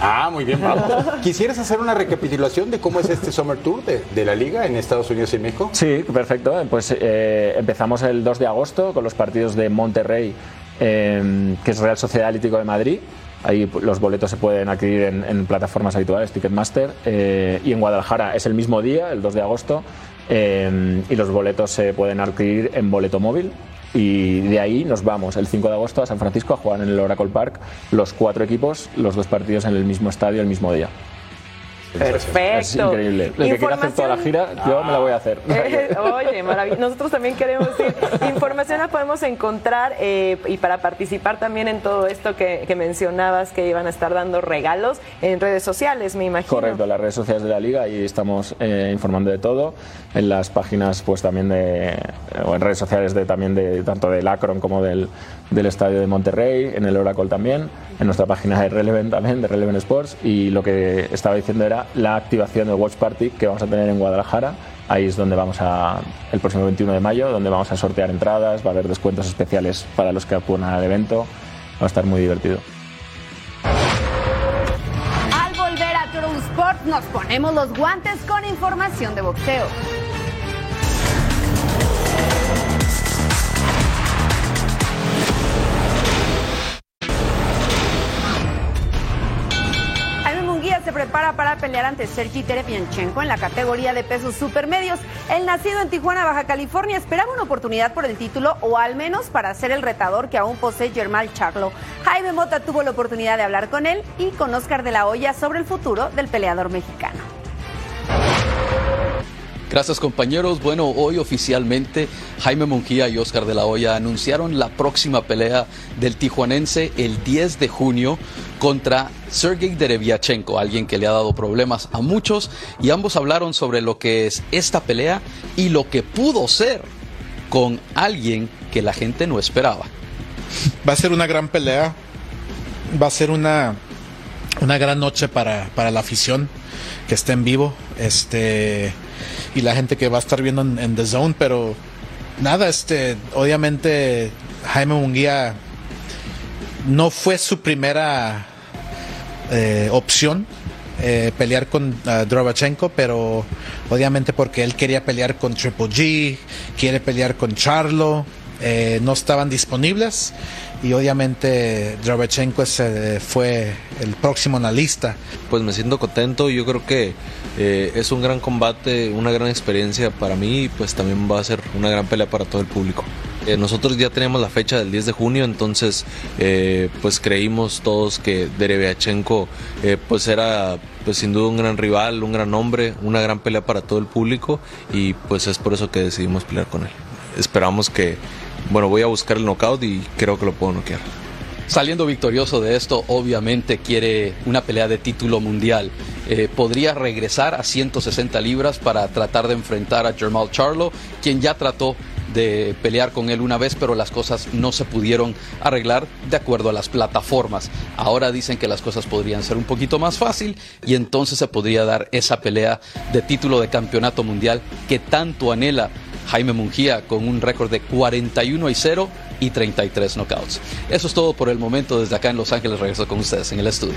[0.00, 1.04] Ah, muy bien, Pablo.
[1.22, 4.76] ¿Quisieras hacer una recapitulación de cómo es este Summer Tour de, de la Liga en
[4.76, 5.70] Estados Unidos y México?
[5.72, 6.64] Sí, perfecto.
[6.70, 10.34] Pues eh, empezamos el 2 de agosto con los partidos de Monterrey,
[10.80, 13.00] eh, que es Real Sociedad Atlético de Madrid.
[13.42, 16.90] Ahí los boletos se pueden adquirir en, en plataformas habituales, Ticketmaster.
[17.04, 19.82] Eh, y en Guadalajara es el mismo día, el 2 de agosto.
[20.28, 23.52] Eh, y los boletos se pueden adquirir en boleto móvil,
[23.94, 26.88] y de ahí nos vamos el 5 de agosto a San Francisco a jugar en
[26.88, 27.60] el Oracle Park
[27.92, 30.88] los cuatro equipos, los dos partidos en el mismo estadio el mismo día.
[31.98, 32.58] Perfecto.
[32.58, 33.32] Es increíble.
[33.38, 35.38] El que quiera hacer toda la gira, yo me la voy a hacer.
[35.48, 36.80] Eh, oye, maravilloso.
[36.80, 37.94] Nosotros también queremos ir.
[38.28, 43.52] Información la podemos encontrar eh, y para participar también en todo esto que, que, mencionabas,
[43.52, 46.50] que iban a estar dando regalos en redes sociales, me imagino.
[46.50, 49.74] Correcto, en las redes sociales de la Liga y estamos eh, informando de todo.
[50.14, 51.96] En las páginas, pues también de.
[52.44, 55.08] o en redes sociales de también de tanto del Akron como del,
[55.50, 59.48] del Estadio de Monterrey, en el Oracle también, en nuestra página de Relevant también, de
[59.48, 60.16] Relevant Sports.
[60.22, 63.88] Y lo que estaba diciendo era la activación del Watch Party que vamos a tener
[63.88, 64.54] en Guadalajara
[64.86, 68.64] Ahí es donde vamos a, el próximo 21 de mayo, donde vamos a sortear entradas,
[68.64, 71.26] va a haber descuentos especiales para los que acudan al evento.
[71.80, 72.58] Va a estar muy divertido.
[75.32, 79.64] Al volver a True Sport nos ponemos los guantes con información de boxeo.
[90.84, 95.00] Se prepara para pelear ante Sergi Terepianchenko en la categoría de pesos supermedios.
[95.30, 99.26] El nacido en Tijuana, Baja California, esperaba una oportunidad por el título o al menos
[99.26, 101.72] para ser el retador que aún posee Germán Charlo.
[102.04, 105.32] Jaime Mota tuvo la oportunidad de hablar con él y con Oscar de la Hoya
[105.32, 107.43] sobre el futuro del peleador mexicano.
[109.70, 110.62] Gracias compañeros.
[110.62, 112.08] Bueno, hoy oficialmente
[112.40, 115.66] Jaime Munguía y Oscar de la Hoya anunciaron la próxima pelea
[115.98, 118.18] del tijuanense el 10 de junio
[118.58, 122.50] contra Sergei Derevyachenko, alguien que le ha dado problemas a muchos
[122.80, 125.22] y ambos hablaron sobre lo que es esta pelea
[125.56, 126.82] y lo que pudo ser
[127.48, 129.86] con alguien que la gente no esperaba.
[130.88, 131.94] Va a ser una gran pelea,
[133.00, 133.74] va a ser una,
[134.60, 136.48] una gran noche para, para la afición
[137.08, 137.74] que está en vivo.
[137.98, 138.92] Este
[139.54, 141.74] y la gente que va a estar viendo en, The Zone, pero
[142.40, 144.30] nada, este, obviamente
[144.72, 145.54] Jaime Munguía
[146.88, 148.46] no fue su primera
[149.50, 150.46] eh, opción
[151.02, 153.44] eh, pelear con uh, Drovachenko, pero
[153.90, 156.38] obviamente porque él quería pelear con Triple G,
[156.78, 158.24] quiere pelear con Charlo,
[158.60, 160.32] eh, no estaban disponibles
[160.84, 165.16] y obviamente Drovachenko ese fue el próximo en la lista.
[165.50, 167.14] Pues me siento contento, yo creo que
[167.58, 171.44] eh, es un gran combate, una gran experiencia para mí y pues también va a
[171.44, 173.02] ser una gran pelea para todo el público.
[173.46, 176.06] Eh, nosotros ya tenemos la fecha del 10 de junio, entonces
[176.38, 179.48] eh, pues creímos todos que Derevyachenko
[179.82, 183.64] eh, pues era pues sin duda un gran rival, un gran hombre, una gran pelea
[183.66, 184.60] para todo el público
[184.92, 186.90] y pues es por eso que decidimos pelear con él.
[187.38, 188.16] Esperamos que,
[188.70, 191.00] bueno, voy a buscar el knockout y creo que lo puedo noquear.
[191.66, 195.90] Saliendo victorioso de esto, obviamente quiere una pelea de título mundial.
[196.28, 201.54] Eh, podría regresar a 160 libras para tratar de enfrentar a Jermal Charlo, quien ya
[201.54, 201.96] trató
[202.34, 206.68] de pelear con él una vez, pero las cosas no se pudieron arreglar de acuerdo
[206.68, 207.70] a las plataformas.
[207.96, 211.84] Ahora dicen que las cosas podrían ser un poquito más fácil y entonces se podría
[211.84, 212.80] dar esa pelea
[213.12, 215.90] de título de campeonato mundial que tanto anhela
[216.26, 219.08] Jaime Mungía con un récord de 41 y 0
[219.40, 220.60] y 33 knockouts.
[220.88, 222.00] Eso es todo por el momento.
[222.00, 223.96] Desde acá en Los Ángeles regreso con ustedes en el estudio.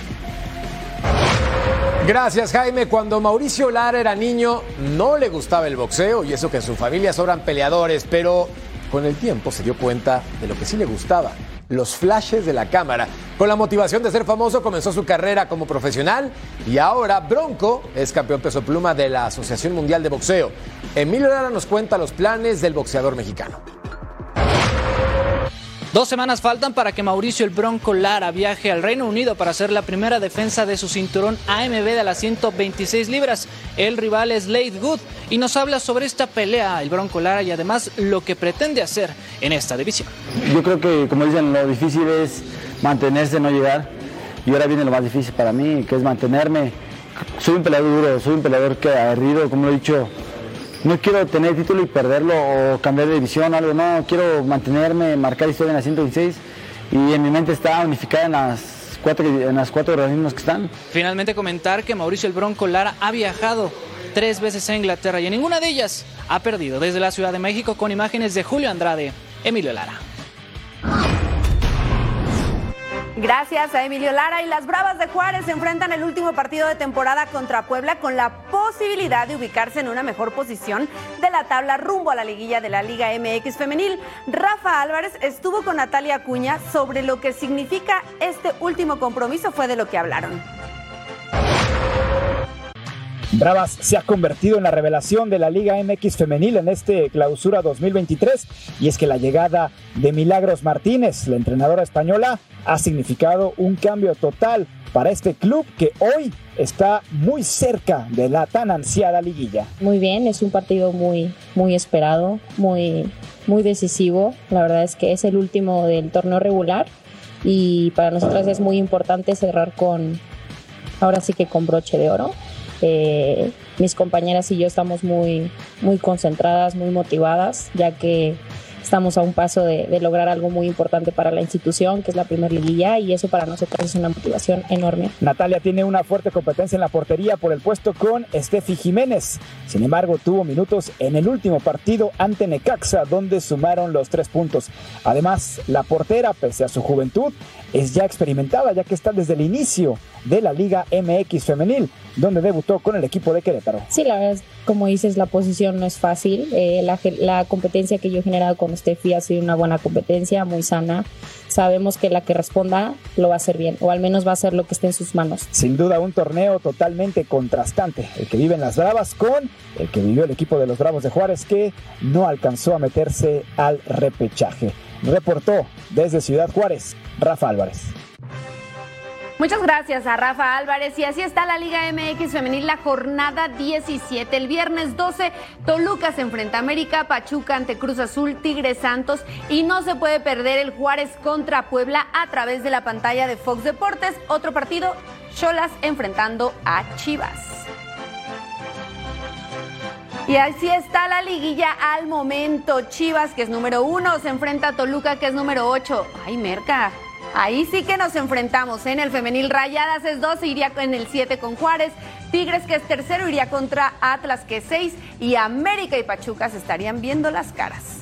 [2.08, 2.86] Gracias Jaime.
[2.86, 4.62] Cuando Mauricio Lara era niño
[4.96, 8.48] no le gustaba el boxeo y eso que en su familia sobran peleadores, pero
[8.92, 11.34] con el tiempo se dio cuenta de lo que sí le gustaba,
[11.70, 13.08] los flashes de la cámara.
[13.38, 16.32] Con la motivación de ser famoso comenzó su carrera como profesional
[16.66, 20.52] y ahora Bronco es campeón peso pluma de la Asociación Mundial de Boxeo.
[20.96, 23.77] Emilio Lara nos cuenta los planes del boxeador mexicano.
[25.94, 29.72] Dos semanas faltan para que Mauricio el Bronco Lara viaje al Reino Unido para hacer
[29.72, 33.48] la primera defensa de su cinturón AMB de las 126 libras.
[33.78, 37.52] El rival es Late Good y nos habla sobre esta pelea, el Bronco Lara, y
[37.52, 40.10] además lo que pretende hacer en esta división.
[40.54, 42.44] Yo creo que, como dicen, lo difícil es
[42.82, 43.90] mantenerse, no llegar.
[44.46, 46.74] Y ahora viene lo más difícil para mí, que es mantenerme.
[47.40, 50.10] Soy un peleador duro, soy un peleador que aguerrido, como lo he dicho,
[50.84, 55.50] no quiero tener título y perderlo o cambiar de división algo, no, quiero mantenerme, marcar
[55.50, 56.36] historia en la 126
[56.92, 58.62] y en mi mente está unificada en las
[59.04, 60.70] cuatro, en las cuatro organismos que están.
[60.92, 63.72] Finalmente comentar que Mauricio el Bronco Lara ha viajado
[64.14, 66.80] tres veces a Inglaterra y en ninguna de ellas ha perdido.
[66.80, 69.14] Desde la Ciudad de México con imágenes de Julio Andrade,
[69.44, 70.00] Emilio Lara.
[73.20, 76.76] Gracias a Emilio Lara y las Bravas de Juárez se enfrentan el último partido de
[76.76, 80.88] temporada contra Puebla con la posibilidad de ubicarse en una mejor posición
[81.20, 84.00] de la tabla rumbo a la liguilla de la Liga MX femenil.
[84.28, 89.78] Rafa Álvarez estuvo con Natalia Acuña sobre lo que significa este último compromiso, fue de
[89.78, 90.40] lo que hablaron.
[93.34, 97.62] Bravas se ha convertido en la revelación de la Liga MX femenil en este clausura
[97.62, 98.48] 2023
[98.80, 104.16] y es que la llegada de Milagros Martínez, la entrenadora española, ha significado un cambio
[104.16, 109.66] total para este club que hoy está muy cerca de la tan ansiada liguilla.
[109.82, 113.12] Muy bien, es un partido muy muy esperado, muy
[113.46, 114.36] muy decisivo.
[114.50, 116.86] La verdad es que es el último del torneo regular
[117.44, 120.18] y para nosotras es muy importante cerrar con
[121.02, 122.32] ahora sí que con broche de oro.
[122.82, 128.36] Eh, mis compañeras y yo estamos muy, muy concentradas, muy motivadas, ya que
[128.88, 132.16] estamos a un paso de, de lograr algo muy importante para la institución, que es
[132.16, 135.10] la primera liguilla, y eso para nosotros es una motivación enorme.
[135.20, 139.40] Natalia tiene una fuerte competencia en la portería por el puesto con Steffi Jiménez.
[139.68, 144.70] Sin embargo, tuvo minutos en el último partido ante Necaxa, donde sumaron los tres puntos.
[145.04, 147.34] Además, la portera, pese a su juventud,
[147.74, 152.42] es ya experimentada, ya que está desde el inicio de la Liga MX Femenil, donde
[152.42, 153.82] debutó con el equipo de Querétaro.
[153.90, 156.50] Sí, la verdad, como dices, la posición no es fácil.
[156.54, 160.46] Eh, la, la, competencia que yo he generado con Steffi ha sido una buena competencia,
[160.46, 161.06] muy sana.
[161.48, 164.34] Sabemos que la que responda lo va a hacer bien, o al menos va a
[164.34, 165.48] hacer lo que esté en sus manos.
[165.52, 170.26] Sin duda, un torneo totalmente contrastante, el que viven las Bravas con el que vivió
[170.26, 174.72] el equipo de los Bravos de Juárez, que no alcanzó a meterse al repechaje.
[175.04, 177.82] Reportó desde Ciudad Juárez, Rafa Álvarez.
[179.40, 184.36] Muchas gracias a Rafa Álvarez y así está la Liga MX Femenil, la jornada 17.
[184.36, 185.32] El viernes 12,
[185.64, 190.20] Toluca se enfrenta a América, Pachuca ante Cruz Azul, Tigres Santos y no se puede
[190.20, 194.16] perder el Juárez contra Puebla a través de la pantalla de Fox Deportes.
[194.28, 194.96] Otro partido,
[195.36, 197.68] Cholas enfrentando a Chivas.
[200.28, 202.82] Y así está la liguilla al momento.
[202.90, 206.08] Chivas, que es número uno, se enfrenta a Toluca, que es número ocho.
[206.26, 206.92] Ay, Merca,
[207.34, 208.86] Ahí sí que nos enfrentamos.
[208.86, 211.92] En el femenil Rayadas es 12, iría en el 7 con Juárez.
[212.32, 214.94] Tigres, que es tercero, iría contra Atlas, que es 6.
[215.20, 217.98] Y América y Pachuca se estarían viendo las caras.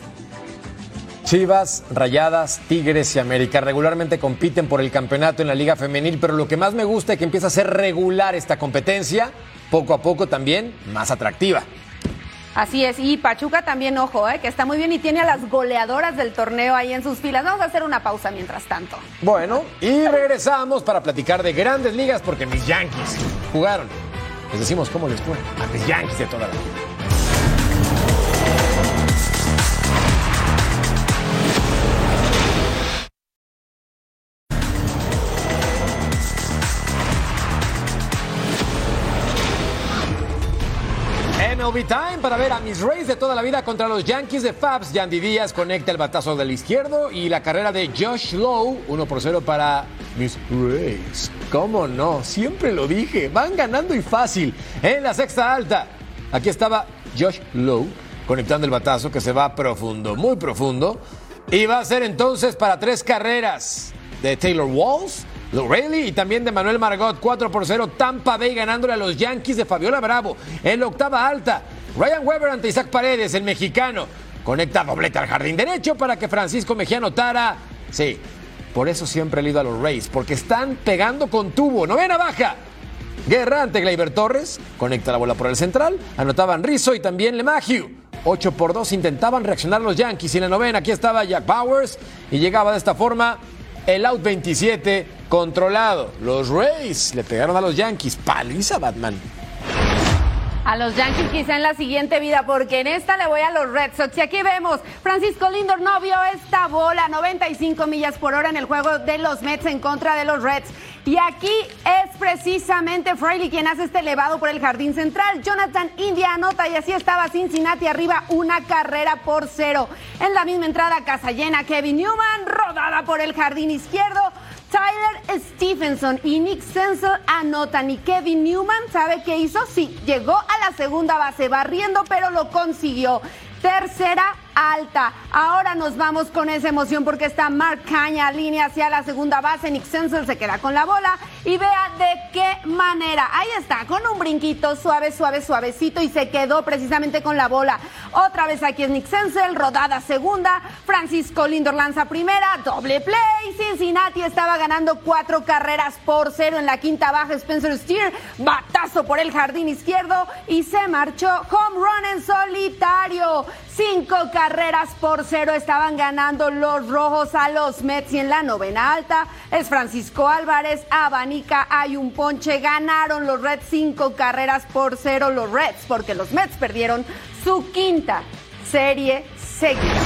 [1.26, 6.34] Chivas, Rayadas, Tigres y América regularmente compiten por el campeonato en la Liga Femenil, pero
[6.34, 9.32] lo que más me gusta es que empieza a ser regular esta competencia,
[9.72, 11.64] poco a poco también más atractiva.
[12.56, 14.40] Así es, y Pachuca también, ojo, ¿eh?
[14.40, 17.44] que está muy bien y tiene a las goleadoras del torneo ahí en sus filas.
[17.44, 18.98] Vamos a hacer una pausa mientras tanto.
[19.22, 23.18] Bueno, y regresamos para platicar de grandes ligas porque mis Yankees
[23.52, 23.88] jugaron.
[24.52, 26.95] Les decimos cómo les fue a mis Yankees de toda la vida.
[41.76, 44.54] MLB Time para ver a mis Rays de toda la vida contra los Yankees de
[44.54, 44.94] Fabs.
[44.94, 49.20] Yandy Díaz conecta el batazo del izquierdo y la carrera de Josh Lowe, 1 por
[49.20, 49.84] 0 para
[50.18, 51.30] mis Rays.
[51.52, 52.24] ¿Cómo no?
[52.24, 53.28] Siempre lo dije.
[53.28, 54.54] Van ganando y fácil.
[54.82, 55.88] En la sexta alta.
[56.32, 56.86] Aquí estaba
[57.20, 57.88] Josh Lowe
[58.26, 61.02] conectando el batazo que se va profundo, muy profundo.
[61.52, 65.26] Y va a ser entonces para tres carreras de Taylor Walls
[65.64, 67.92] Rayleigh y también de Manuel Margot, 4 por 0.
[67.98, 71.62] Tampa Bay ganándole a los Yankees de Fabiola Bravo en la octava alta.
[71.98, 74.08] Ryan Weber ante Isaac Paredes, el mexicano.
[74.44, 77.56] Conecta doblete al jardín derecho para que Francisco Mejía anotara.
[77.90, 78.20] Sí,
[78.74, 81.88] por eso siempre he ido a los Rays, porque están pegando con tubo.
[81.88, 82.56] Novena baja.
[83.28, 84.60] Guerra ante Gleyber Torres.
[84.78, 85.98] Conecta la bola por el central.
[86.18, 87.90] Anotaban Rizzo y también LeMahieu.
[88.26, 90.36] 8 por 2 intentaban reaccionar los Yankees.
[90.36, 91.98] Y en la novena aquí estaba Jack Bowers.
[92.30, 93.38] Y llegaba de esta forma
[93.88, 96.12] el out 27 controlado.
[96.22, 98.16] Los Rays le pegaron a los Yankees.
[98.16, 99.20] Paliza, Batman.
[100.66, 103.72] A los Yankees quizá en la siguiente vida, porque en esta le voy a los
[103.72, 104.18] Red Sox.
[104.18, 108.66] Y aquí vemos, Francisco Lindor no vio esta bola, 95 millas por hora en el
[108.66, 110.72] juego de los Mets en contra de los Reds.
[111.06, 111.54] Y aquí
[111.86, 115.44] es precisamente Fraley quien hace este elevado por el jardín central.
[115.44, 119.88] Jonathan India anota y así estaba Cincinnati arriba una carrera por cero.
[120.20, 124.20] En la misma entrada, casa llena, Kevin Newman rodada por el jardín izquierdo.
[124.76, 129.66] Tyler Stephenson y Nick Senzel anotan y Kevin Newman, ¿sabe qué hizo?
[129.68, 133.22] Sí, llegó a la segunda base barriendo, pero lo consiguió.
[133.62, 135.14] Tercera alta.
[135.32, 139.70] Ahora nos vamos con esa emoción porque está Mark Caña, línea hacia la segunda base.
[139.70, 143.30] Nick Senzel se queda con la bola y vea de qué manera.
[143.32, 147.80] Ahí está, con un brinquito suave, suave, suavecito y se quedó precisamente con la bola.
[148.14, 150.62] Otra vez aquí es Nick Senzel, rodada segunda.
[150.86, 153.56] Francisco Lindor lanza primera, doble play.
[153.58, 157.34] Cincinnati estaba ganando cuatro carreras por cero en la quinta baja.
[157.34, 163.46] Spencer Steer, batazo por el jardín izquierdo y se marchó home run en solitario.
[163.76, 168.94] Cinco carreras por cero estaban ganando los rojos a los Mets y en la novena
[168.94, 175.30] alta es Francisco Álvarez, Abanica, hay un ponche, ganaron los Reds cinco carreras por cero
[175.30, 177.04] los Reds porque los Mets perdieron
[177.44, 178.24] su quinta
[178.72, 180.02] serie seguida.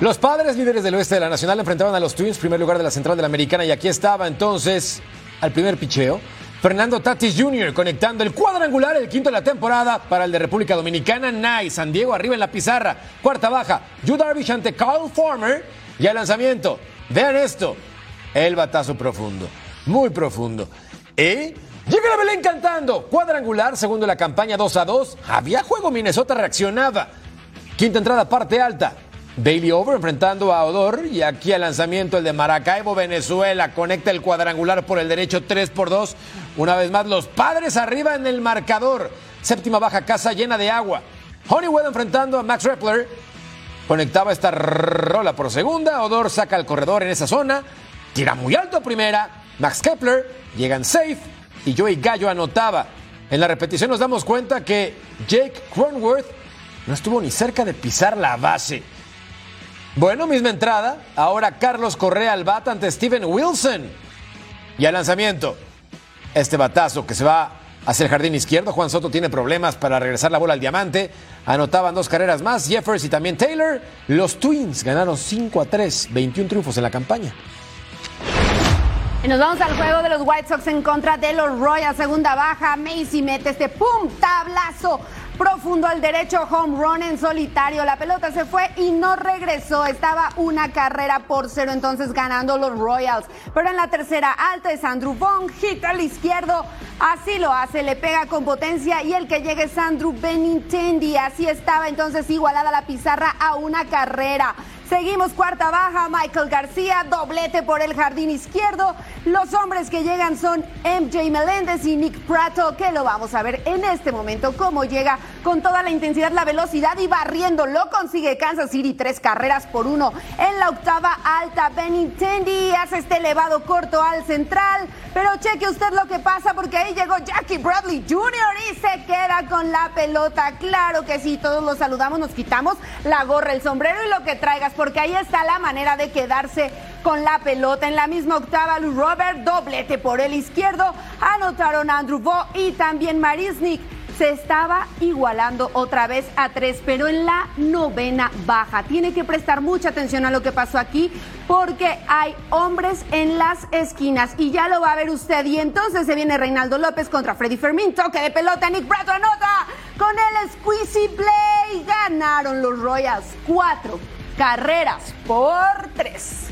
[0.00, 2.84] Los padres líderes del oeste de la Nacional enfrentaron a los Twins, primer lugar de
[2.84, 5.00] la Central de la Americana, y aquí estaba entonces
[5.40, 6.20] al primer picheo.
[6.60, 7.72] Fernando Tatis Jr.
[7.72, 11.30] conectando el cuadrangular, el quinto de la temporada para el de República Dominicana.
[11.30, 12.96] Nice, San Diego arriba en la pizarra.
[13.22, 15.64] Cuarta baja, Yu Darvish ante Carl Farmer.
[16.00, 17.76] Y el lanzamiento, vean esto,
[18.34, 19.48] el batazo profundo,
[19.86, 20.68] muy profundo.
[21.16, 23.06] Y llega la Belén cantando.
[23.06, 25.18] Cuadrangular, segundo la campaña 2 a 2.
[25.28, 27.08] Había juego, Minnesota reaccionaba.
[27.76, 28.94] Quinta entrada, parte alta.
[29.38, 34.20] Bailey Over enfrentando a Odor y aquí al lanzamiento el de Maracaibo, Venezuela, conecta el
[34.20, 36.16] cuadrangular por el derecho 3 por 2.
[36.56, 39.10] Una vez más los padres arriba en el marcador.
[39.40, 41.02] Séptima baja casa llena de agua.
[41.48, 43.08] Honeywell enfrentando a Max Repler.
[43.86, 46.02] Conectaba esta rola por segunda.
[46.02, 47.62] Odor saca al corredor en esa zona.
[48.12, 49.44] Tira muy alto primera.
[49.60, 51.18] Max Kepler llega en safe.
[51.64, 52.86] Y Joey Gallo anotaba.
[53.30, 54.96] En la repetición nos damos cuenta que
[55.28, 56.26] Jake Cronworth
[56.88, 58.82] no estuvo ni cerca de pisar la base.
[59.98, 60.98] Bueno, misma entrada.
[61.16, 63.90] Ahora Carlos Correa al bat ante Steven Wilson.
[64.78, 65.56] Y al lanzamiento.
[66.34, 67.50] Este batazo que se va
[67.84, 68.70] hacia el jardín izquierdo.
[68.70, 71.10] Juan Soto tiene problemas para regresar la bola al diamante.
[71.46, 72.68] Anotaban dos carreras más.
[72.68, 73.80] Jeffers y también Taylor.
[74.06, 76.10] Los Twins ganaron 5 a 3.
[76.12, 77.34] 21 triunfos en la campaña.
[79.24, 81.96] Y nos vamos al juego de los White Sox en contra de los Royals.
[81.96, 85.00] Segunda baja, Macy mete este pum, tablazo
[85.38, 87.84] profundo al derecho, home run en solitario.
[87.84, 89.86] La pelota se fue y no regresó.
[89.86, 93.26] Estaba una carrera por cero, entonces ganando los Royals.
[93.54, 96.66] Pero en la tercera alta es Andrew Bong, hit al izquierdo.
[96.98, 101.16] Así lo hace, le pega con potencia y el que llegue es Andrew Benintendi.
[101.16, 104.54] Así estaba entonces igualada la pizarra a una carrera.
[104.88, 108.94] Seguimos cuarta baja, Michael García, doblete por el jardín izquierdo.
[109.26, 113.60] Los hombres que llegan son MJ Meléndez y Nick Prato, que lo vamos a ver
[113.66, 117.66] en este momento, cómo llega con toda la intensidad, la velocidad y barriendo.
[117.66, 120.10] Lo consigue Kansas City, tres carreras por uno.
[120.38, 124.88] En la octava alta, Benintendi hace este elevado corto al central.
[125.12, 128.32] Pero cheque usted lo que pasa porque ahí llegó Jackie Bradley Jr.
[128.70, 130.52] y se queda con la pelota.
[130.58, 134.36] Claro que sí, todos los saludamos, nos quitamos la gorra, el sombrero y lo que
[134.36, 136.70] traigas porque ahí está la manera de quedarse
[137.02, 137.88] con la pelota.
[137.88, 140.94] En la misma octava, Robert, doblete por el izquierdo.
[141.20, 143.80] Anotaron Andrew Bo y también Marisnik.
[144.16, 148.84] Se estaba igualando otra vez a tres, pero en la novena baja.
[148.84, 151.12] Tiene que prestar mucha atención a lo que pasó aquí
[151.46, 155.44] porque hay hombres en las esquinas y ya lo va a ver usted.
[155.44, 157.94] Y entonces se viene Reinaldo López contra Freddy Fermín.
[157.94, 159.66] Toque de pelota, Nick Prato anota
[159.98, 161.84] con el squeezy play.
[161.84, 163.98] Ganaron los Royals cuatro
[164.38, 165.58] carreras por
[165.96, 166.46] tres.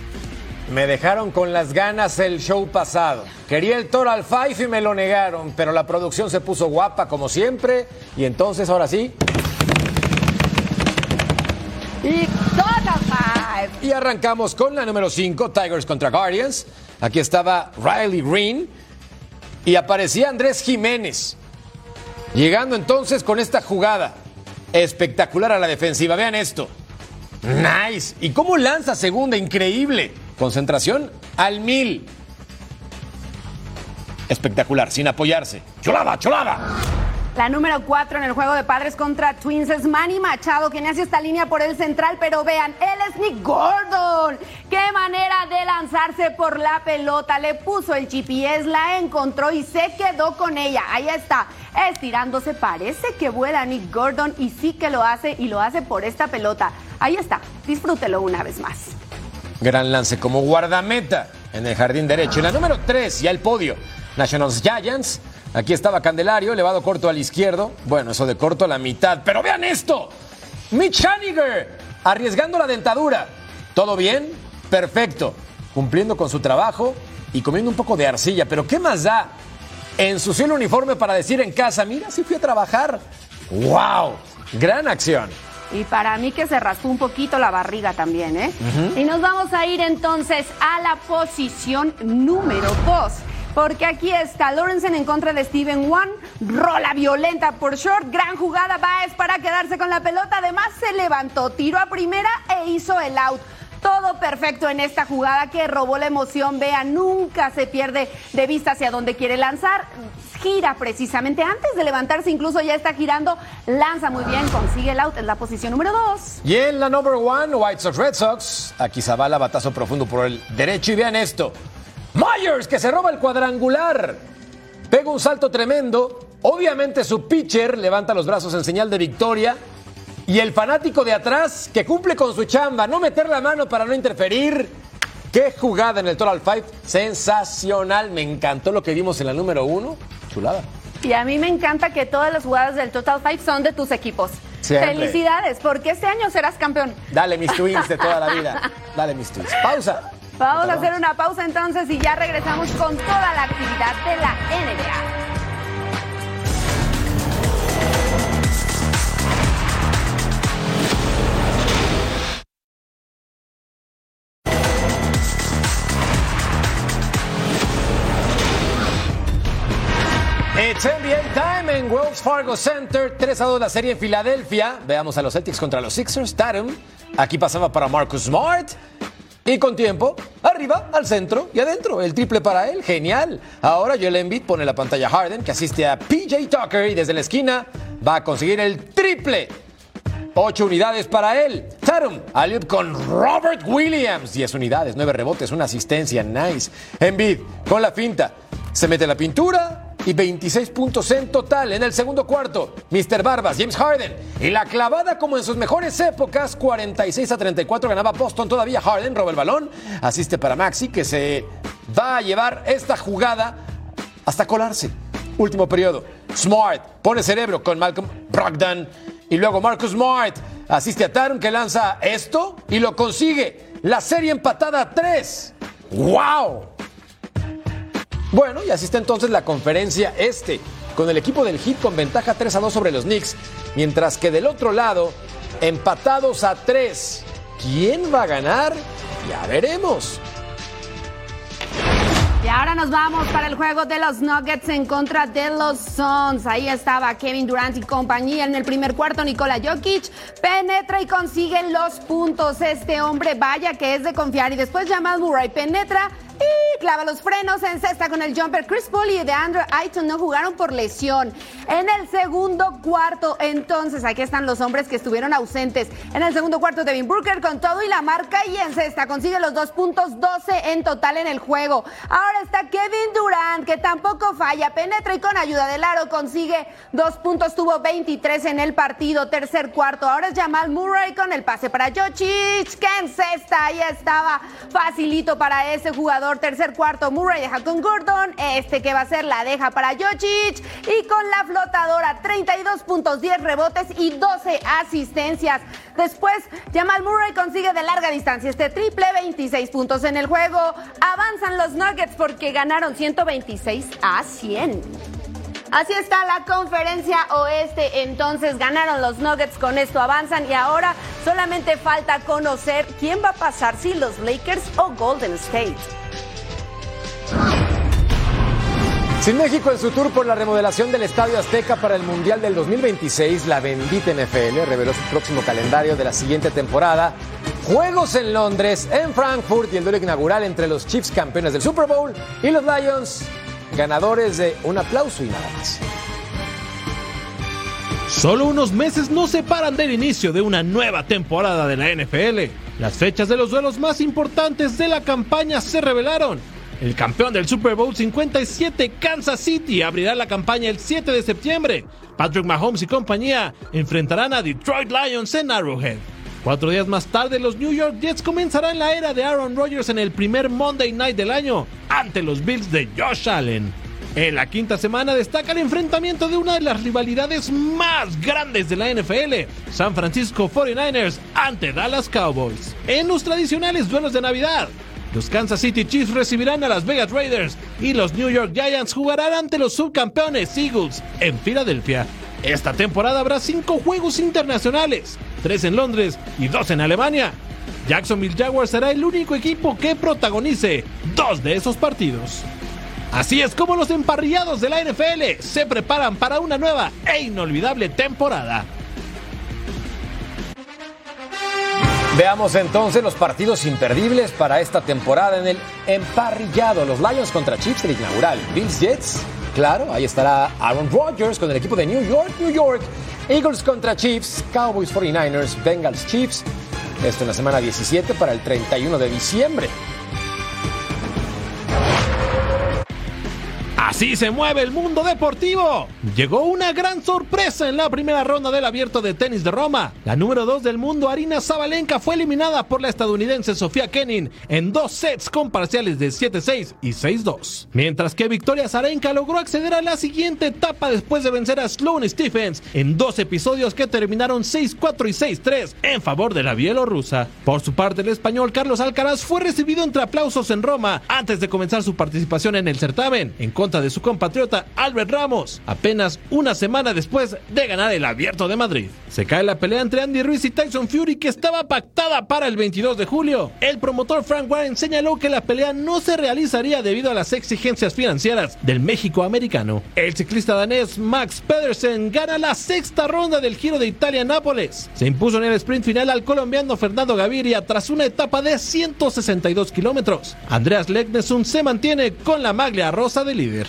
[0.72, 3.24] Me dejaron con las ganas el show pasado.
[3.48, 7.28] Quería el Total Five y me lo negaron, pero la producción se puso guapa como
[7.28, 9.14] siempre y entonces ahora sí.
[12.02, 13.70] Y Five.
[13.82, 16.66] Y arrancamos con la número 5, Tigers contra Guardians.
[17.00, 18.68] Aquí estaba Riley Green
[19.64, 21.36] y aparecía Andrés Jiménez.
[22.34, 24.14] Llegando entonces con esta jugada
[24.72, 26.16] espectacular a la defensiva.
[26.16, 26.68] Vean esto.
[27.46, 28.16] Nice.
[28.20, 29.36] ¿Y cómo lanza segunda?
[29.36, 30.12] Increíble.
[30.36, 32.04] Concentración al mil.
[34.28, 35.62] Espectacular, sin apoyarse.
[35.80, 36.58] Cholada, cholada.
[37.36, 41.02] La número 4 en el juego de padres contra Twins es Manny Machado, quien hace
[41.02, 44.38] esta línea por el central, pero vean, él es Nick Gordon.
[44.70, 47.38] Qué manera de lanzarse por la pelota.
[47.38, 50.82] Le puso el GPS, la encontró y se quedó con ella.
[50.88, 51.46] Ahí está,
[51.90, 52.54] estirándose.
[52.54, 56.28] Parece que vuela Nick Gordon y sí que lo hace y lo hace por esta
[56.28, 56.72] pelota.
[56.98, 58.88] Ahí está, disfrútelo una vez más.
[59.60, 62.38] Gran lance como guardameta en el jardín derecho.
[62.38, 63.76] En la número 3 ya el podio.
[64.16, 65.20] Nationals Giants.
[65.54, 67.72] Aquí estaba Candelario, elevado corto al izquierdo.
[67.86, 69.22] Bueno, eso de corto a la mitad.
[69.24, 70.10] Pero vean esto.
[70.72, 73.26] Mitch Haniger arriesgando la dentadura.
[73.74, 74.30] ¿Todo bien?
[74.68, 75.34] Perfecto.
[75.74, 76.94] Cumpliendo con su trabajo
[77.32, 78.44] y comiendo un poco de arcilla.
[78.46, 79.28] Pero ¿qué más da?
[79.96, 83.00] Ensució el uniforme para decir en casa, mira, sí fui a trabajar.
[83.50, 84.16] ¡Wow!
[84.52, 85.30] Gran acción.
[85.72, 88.52] Y para mí que se raspó un poquito la barriga también, ¿eh?
[88.96, 93.12] Y nos vamos a ir entonces a la posición número 2.
[93.54, 96.10] Porque aquí está Lorenzen en contra de Steven Wan.
[96.46, 98.10] Rola violenta por short.
[98.10, 98.76] Gran jugada.
[98.76, 100.38] Baez para quedarse con la pelota.
[100.38, 103.40] Además se levantó, tiró a primera e hizo el out.
[103.80, 106.58] Todo perfecto en esta jugada que robó la emoción.
[106.58, 109.86] Vea, nunca se pierde de vista hacia dónde quiere lanzar.
[110.46, 113.36] Gira precisamente antes de levantarse, incluso ya está girando.
[113.66, 116.42] Lanza muy bien, consigue el out en la posición número 2.
[116.44, 118.74] Y en la number one, White Sox Red Sox.
[118.78, 120.92] Aquí Zavala, batazo profundo por el derecho.
[120.92, 121.52] Y vean esto.
[122.14, 124.14] Myers que se roba el cuadrangular.
[124.88, 126.20] Pega un salto tremendo.
[126.42, 129.56] Obviamente su pitcher levanta los brazos en señal de victoria.
[130.28, 133.84] Y el fanático de atrás que cumple con su chamba, no meter la mano para
[133.84, 134.68] no interferir.
[135.32, 136.64] Qué jugada en el Total Five.
[136.86, 138.12] Sensacional.
[138.12, 139.96] Me encantó lo que vimos en la número uno.
[140.36, 140.60] Chulada.
[141.02, 143.90] Y a mí me encanta que todas las jugadas del Total Five son de tus
[143.90, 144.30] equipos.
[144.60, 144.94] Siempre.
[144.94, 146.94] Felicidades, porque este año serás campeón.
[147.10, 148.70] Dale mis twins de toda la vida.
[148.94, 149.48] Dale mis twins.
[149.62, 150.12] Pausa.
[150.36, 154.34] Vamos a hacer una pausa entonces y ya regresamos con toda la actividad de la
[154.50, 155.45] NBA.
[170.76, 173.16] It's NBA time en Wells Fargo Center.
[173.16, 174.78] 3 a 2 la serie en Filadelfia.
[174.86, 176.34] Veamos a los Celtics contra los Sixers.
[176.34, 176.68] Tatum.
[177.16, 178.72] Aquí pasaba para Marcus Smart.
[179.46, 182.02] Y con tiempo, arriba, al centro y adentro.
[182.02, 183.40] El triple para él, genial.
[183.62, 187.20] Ahora Joel Embiid pone la pantalla Harden, que asiste a PJ Tucker y desde la
[187.20, 187.66] esquina
[188.06, 189.48] va a conseguir el triple.
[190.34, 191.70] Ocho unidades para él.
[191.80, 194.34] Tatum, Aliup con Robert Williams.
[194.34, 196.70] 10 unidades, 9 rebotes, una asistencia, nice.
[197.00, 198.34] Embiid con la finta.
[198.74, 202.74] Se mete la pintura, y 26 puntos en total en el segundo cuarto.
[202.90, 203.22] Mr.
[203.24, 204.16] Barbas, James Harden.
[204.40, 208.80] Y la clavada como en sus mejores épocas, 46 a 34 ganaba Boston todavía.
[208.80, 209.68] Harden roba el balón,
[210.00, 211.44] asiste para Maxi que se
[211.98, 213.58] va a llevar esta jugada
[214.24, 214.90] hasta colarse.
[215.38, 216.04] Último periodo.
[216.34, 218.88] Smart pone cerebro con Malcolm Brogdon.
[219.28, 220.36] Y luego Marcus Smart
[220.68, 223.72] asiste a Tarum que lanza esto y lo consigue.
[223.82, 225.54] La serie empatada a 3.
[225.90, 226.75] ¡Wow!
[228.36, 230.60] Bueno, y así está entonces la conferencia este,
[230.94, 233.34] con el equipo del Heat con ventaja 3 a 2 sobre los Knicks,
[233.76, 235.10] mientras que del otro lado,
[235.62, 237.24] empatados a 3.
[237.62, 238.74] ¿Quién va a ganar?
[239.26, 240.20] Ya veremos.
[242.44, 246.46] Y ahora nos vamos para el juego de los Nuggets en contra de los Suns.
[246.46, 249.24] Ahí estaba Kevin Durant y compañía en el primer cuarto.
[249.24, 250.10] Nikola Jokic
[250.42, 252.60] penetra y consigue los puntos.
[252.60, 254.52] Este hombre, vaya que es de confiar.
[254.52, 256.10] Y después Jamal Murray penetra
[256.80, 258.66] clava los frenos en cesta con el jumper.
[258.66, 261.32] Chris Paul y DeAndre Ayton no jugaron por lesión.
[261.68, 265.88] En el segundo cuarto, entonces, aquí están los hombres que estuvieron ausentes.
[266.14, 269.40] En el segundo cuarto, Devin Booker con todo y la marca y en cesta consigue
[269.40, 271.84] los dos puntos, 12 en total en el juego.
[272.08, 277.16] Ahora está Kevin Durant, que tampoco falla, penetra y con ayuda del aro consigue dos
[277.16, 279.28] puntos, tuvo 23 en el partido.
[279.28, 283.80] Tercer cuarto, ahora es Jamal Murray con el pase para Jokic, que en cesta, ahí
[283.90, 284.40] estaba
[284.70, 288.34] facilito para ese jugador tercer cuarto, Murray deja con Gordon.
[288.38, 290.62] Este que va a ser la deja para Jokic.
[290.86, 295.60] Y con la flotadora, 32 puntos, 10 rebotes y 12 asistencias.
[295.96, 296.36] Después,
[296.72, 300.58] Jamal Murray consigue de larga distancia este triple, 26 puntos en el juego.
[301.00, 304.82] Avanzan los Nuggets porque ganaron 126 a 100.
[305.72, 308.02] Así está la conferencia oeste.
[308.02, 313.32] Entonces ganaron los Nuggets, con esto avanzan y ahora solamente falta conocer quién va a
[313.32, 315.76] pasar, si los Lakers o Golden State.
[319.26, 322.54] Sin México en su tour por la remodelación del Estadio Azteca para el Mundial del
[322.54, 327.12] 2026, la bendita NFL reveló su próximo calendario de la siguiente temporada.
[327.66, 331.88] Juegos en Londres, en Frankfurt y el duelo inaugural entre los Chiefs campeones del Super
[331.88, 333.24] Bowl y los Lions
[333.76, 335.80] ganadores de un aplauso y nada más.
[338.08, 342.52] Solo unos meses nos separan del inicio de una nueva temporada de la NFL.
[342.78, 346.38] Las fechas de los duelos más importantes de la campaña se revelaron
[346.80, 351.84] el campeón del Super Bowl 57, Kansas City, abrirá la campaña el 7 de septiembre.
[352.16, 355.98] Patrick Mahomes y compañía enfrentarán a Detroit Lions en Arrowhead.
[356.44, 359.98] Cuatro días más tarde, los New York Jets comenzarán la era de Aaron Rodgers en
[359.98, 363.72] el primer Monday Night del año ante los Bills de Josh Allen.
[364.14, 368.76] En la quinta semana destaca el enfrentamiento de una de las rivalidades más grandes de
[368.76, 372.74] la NFL, San Francisco 49ers ante Dallas Cowboys.
[372.86, 374.68] En los tradicionales duelos de Navidad,
[375.16, 379.32] los Kansas City Chiefs recibirán a las Vegas Raiders y los New York Giants jugarán
[379.32, 382.06] ante los subcampeones Eagles en Filadelfia.
[382.42, 387.32] Esta temporada habrá cinco juegos internacionales, tres en Londres y dos en Alemania.
[387.88, 392.42] Jacksonville Jaguars será el único equipo que protagonice dos de esos partidos.
[393.10, 397.88] Así es como los emparrillados de la NFL se preparan para una nueva e inolvidable
[397.88, 398.66] temporada.
[402.16, 406.86] Veamos entonces los partidos imperdibles para esta temporada en el emparrillado.
[406.86, 408.38] Los Lions contra Chiefs, el inaugural.
[408.54, 409.20] Bills Jets,
[409.54, 412.80] claro, ahí estará Aaron Rodgers con el equipo de New York, New York.
[413.28, 416.42] Eagles contra Chiefs, Cowboys 49ers, Bengals Chiefs.
[417.04, 419.68] Esto en la semana 17 para el 31 de diciembre.
[423.86, 425.86] Así se mueve el mundo deportivo.
[426.16, 429.92] Llegó una gran sorpresa en la primera ronda del abierto de tenis de Roma.
[430.04, 434.72] La número 2 del mundo, Arina Zabalenka, fue eliminada por la estadounidense Sofía Kenin en
[434.72, 437.68] dos sets con parciales de 7-6 y 6-2.
[437.74, 442.08] Mientras que Victoria Zarenka logró acceder a la siguiente etapa después de vencer a Sloane
[442.08, 447.28] Stephens en dos episodios que terminaron 6-4 y 6-3 en favor de la bielorrusa.
[447.44, 451.48] Por su parte, el español Carlos Alcaraz fue recibido entre aplausos en Roma antes de
[451.48, 456.54] comenzar su participación en el certamen en contra de su compatriota Albert Ramos, apenas una
[456.54, 458.88] semana después de ganar el Abierto de Madrid.
[459.08, 462.56] Se cae la pelea entre Andy Ruiz y Tyson Fury que estaba pactada para el
[462.56, 463.52] 22 de julio.
[463.60, 467.94] El promotor Frank Warren señaló que la pelea no se realizaría debido a las exigencias
[467.94, 469.82] financieras del México americano.
[469.94, 474.90] El ciclista danés Max Pedersen gana la sexta ronda del Giro de Italia-Nápoles.
[474.94, 479.72] Se impuso en el sprint final al colombiano Fernando Gaviria tras una etapa de 162
[479.72, 480.36] kilómetros.
[480.48, 483.65] Andreas Legnesun se mantiene con la maglia rosa de líder.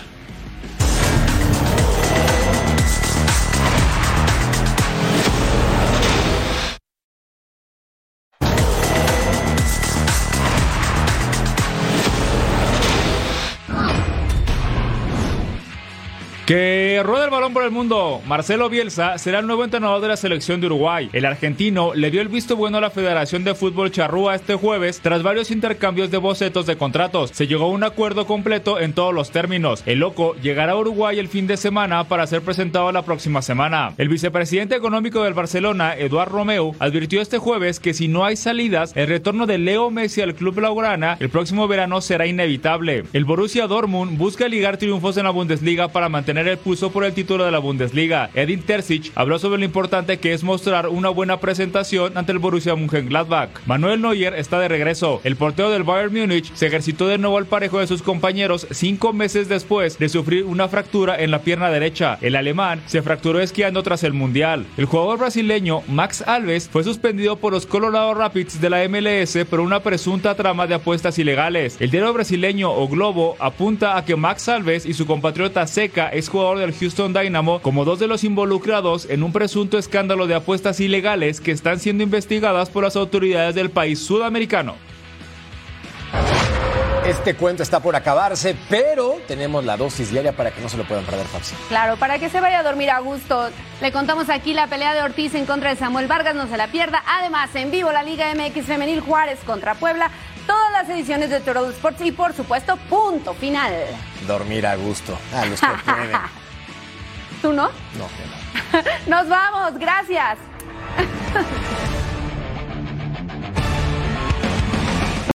[16.98, 18.20] Que rueda el balón por el mundo.
[18.26, 21.08] Marcelo Bielsa será el nuevo entrenador de la selección de Uruguay.
[21.12, 24.98] El argentino le dio el visto bueno a la Federación de Fútbol Charrúa este jueves
[25.00, 27.30] tras varios intercambios de bocetos de contratos.
[27.32, 29.84] Se llegó a un acuerdo completo en todos los términos.
[29.86, 33.92] El loco llegará a Uruguay el fin de semana para ser presentado la próxima semana.
[33.96, 38.90] El vicepresidente económico del Barcelona, Eduard Romeu, advirtió este jueves que si no hay salidas,
[38.96, 43.04] el retorno de Leo Messi al club blaugrana el próximo verano será inevitable.
[43.12, 47.12] El Borussia Dortmund busca ligar triunfos en la Bundesliga para mantener el pulso por el
[47.12, 48.30] título de la Bundesliga.
[48.34, 52.74] Edin Terzic habló sobre lo importante que es mostrar una buena presentación ante el Borussia
[52.74, 53.50] Mönchengladbach.
[53.66, 55.20] Manuel Neuer está de regreso.
[55.24, 59.12] El portero del Bayern Múnich se ejercitó de nuevo al parejo de sus compañeros cinco
[59.12, 62.18] meses después de sufrir una fractura en la pierna derecha.
[62.20, 64.66] El alemán se fracturó esquiando tras el Mundial.
[64.76, 69.60] El jugador brasileño Max Alves fue suspendido por los Colorado Rapids de la MLS por
[69.60, 71.76] una presunta trama de apuestas ilegales.
[71.80, 76.28] El diario brasileño O Globo apunta a que Max Alves y su compatriota Seca es
[76.28, 80.80] jugador del Houston Dynamo como dos de los involucrados en un presunto escándalo de apuestas
[80.80, 84.76] ilegales que están siendo investigadas por las autoridades del país sudamericano.
[87.08, 90.84] Este cuento está por acabarse, pero tenemos la dosis diaria para que no se lo
[90.84, 91.54] puedan perder, Fabsi.
[91.68, 93.48] Claro, para que se vaya a dormir a gusto.
[93.80, 96.66] Le contamos aquí la pelea de Ortiz en contra de Samuel Vargas, no se la
[96.70, 97.02] pierda.
[97.06, 100.10] Además, en vivo la Liga MX Femenil Juárez contra Puebla,
[100.46, 103.72] todas las ediciones de Toro Sports y por supuesto, punto final.
[104.26, 105.18] Dormir a gusto.
[105.34, 106.10] A los que pueden.
[107.42, 107.68] ¿Tú no?
[107.96, 108.82] No, no.
[109.06, 110.38] Nos vamos, gracias.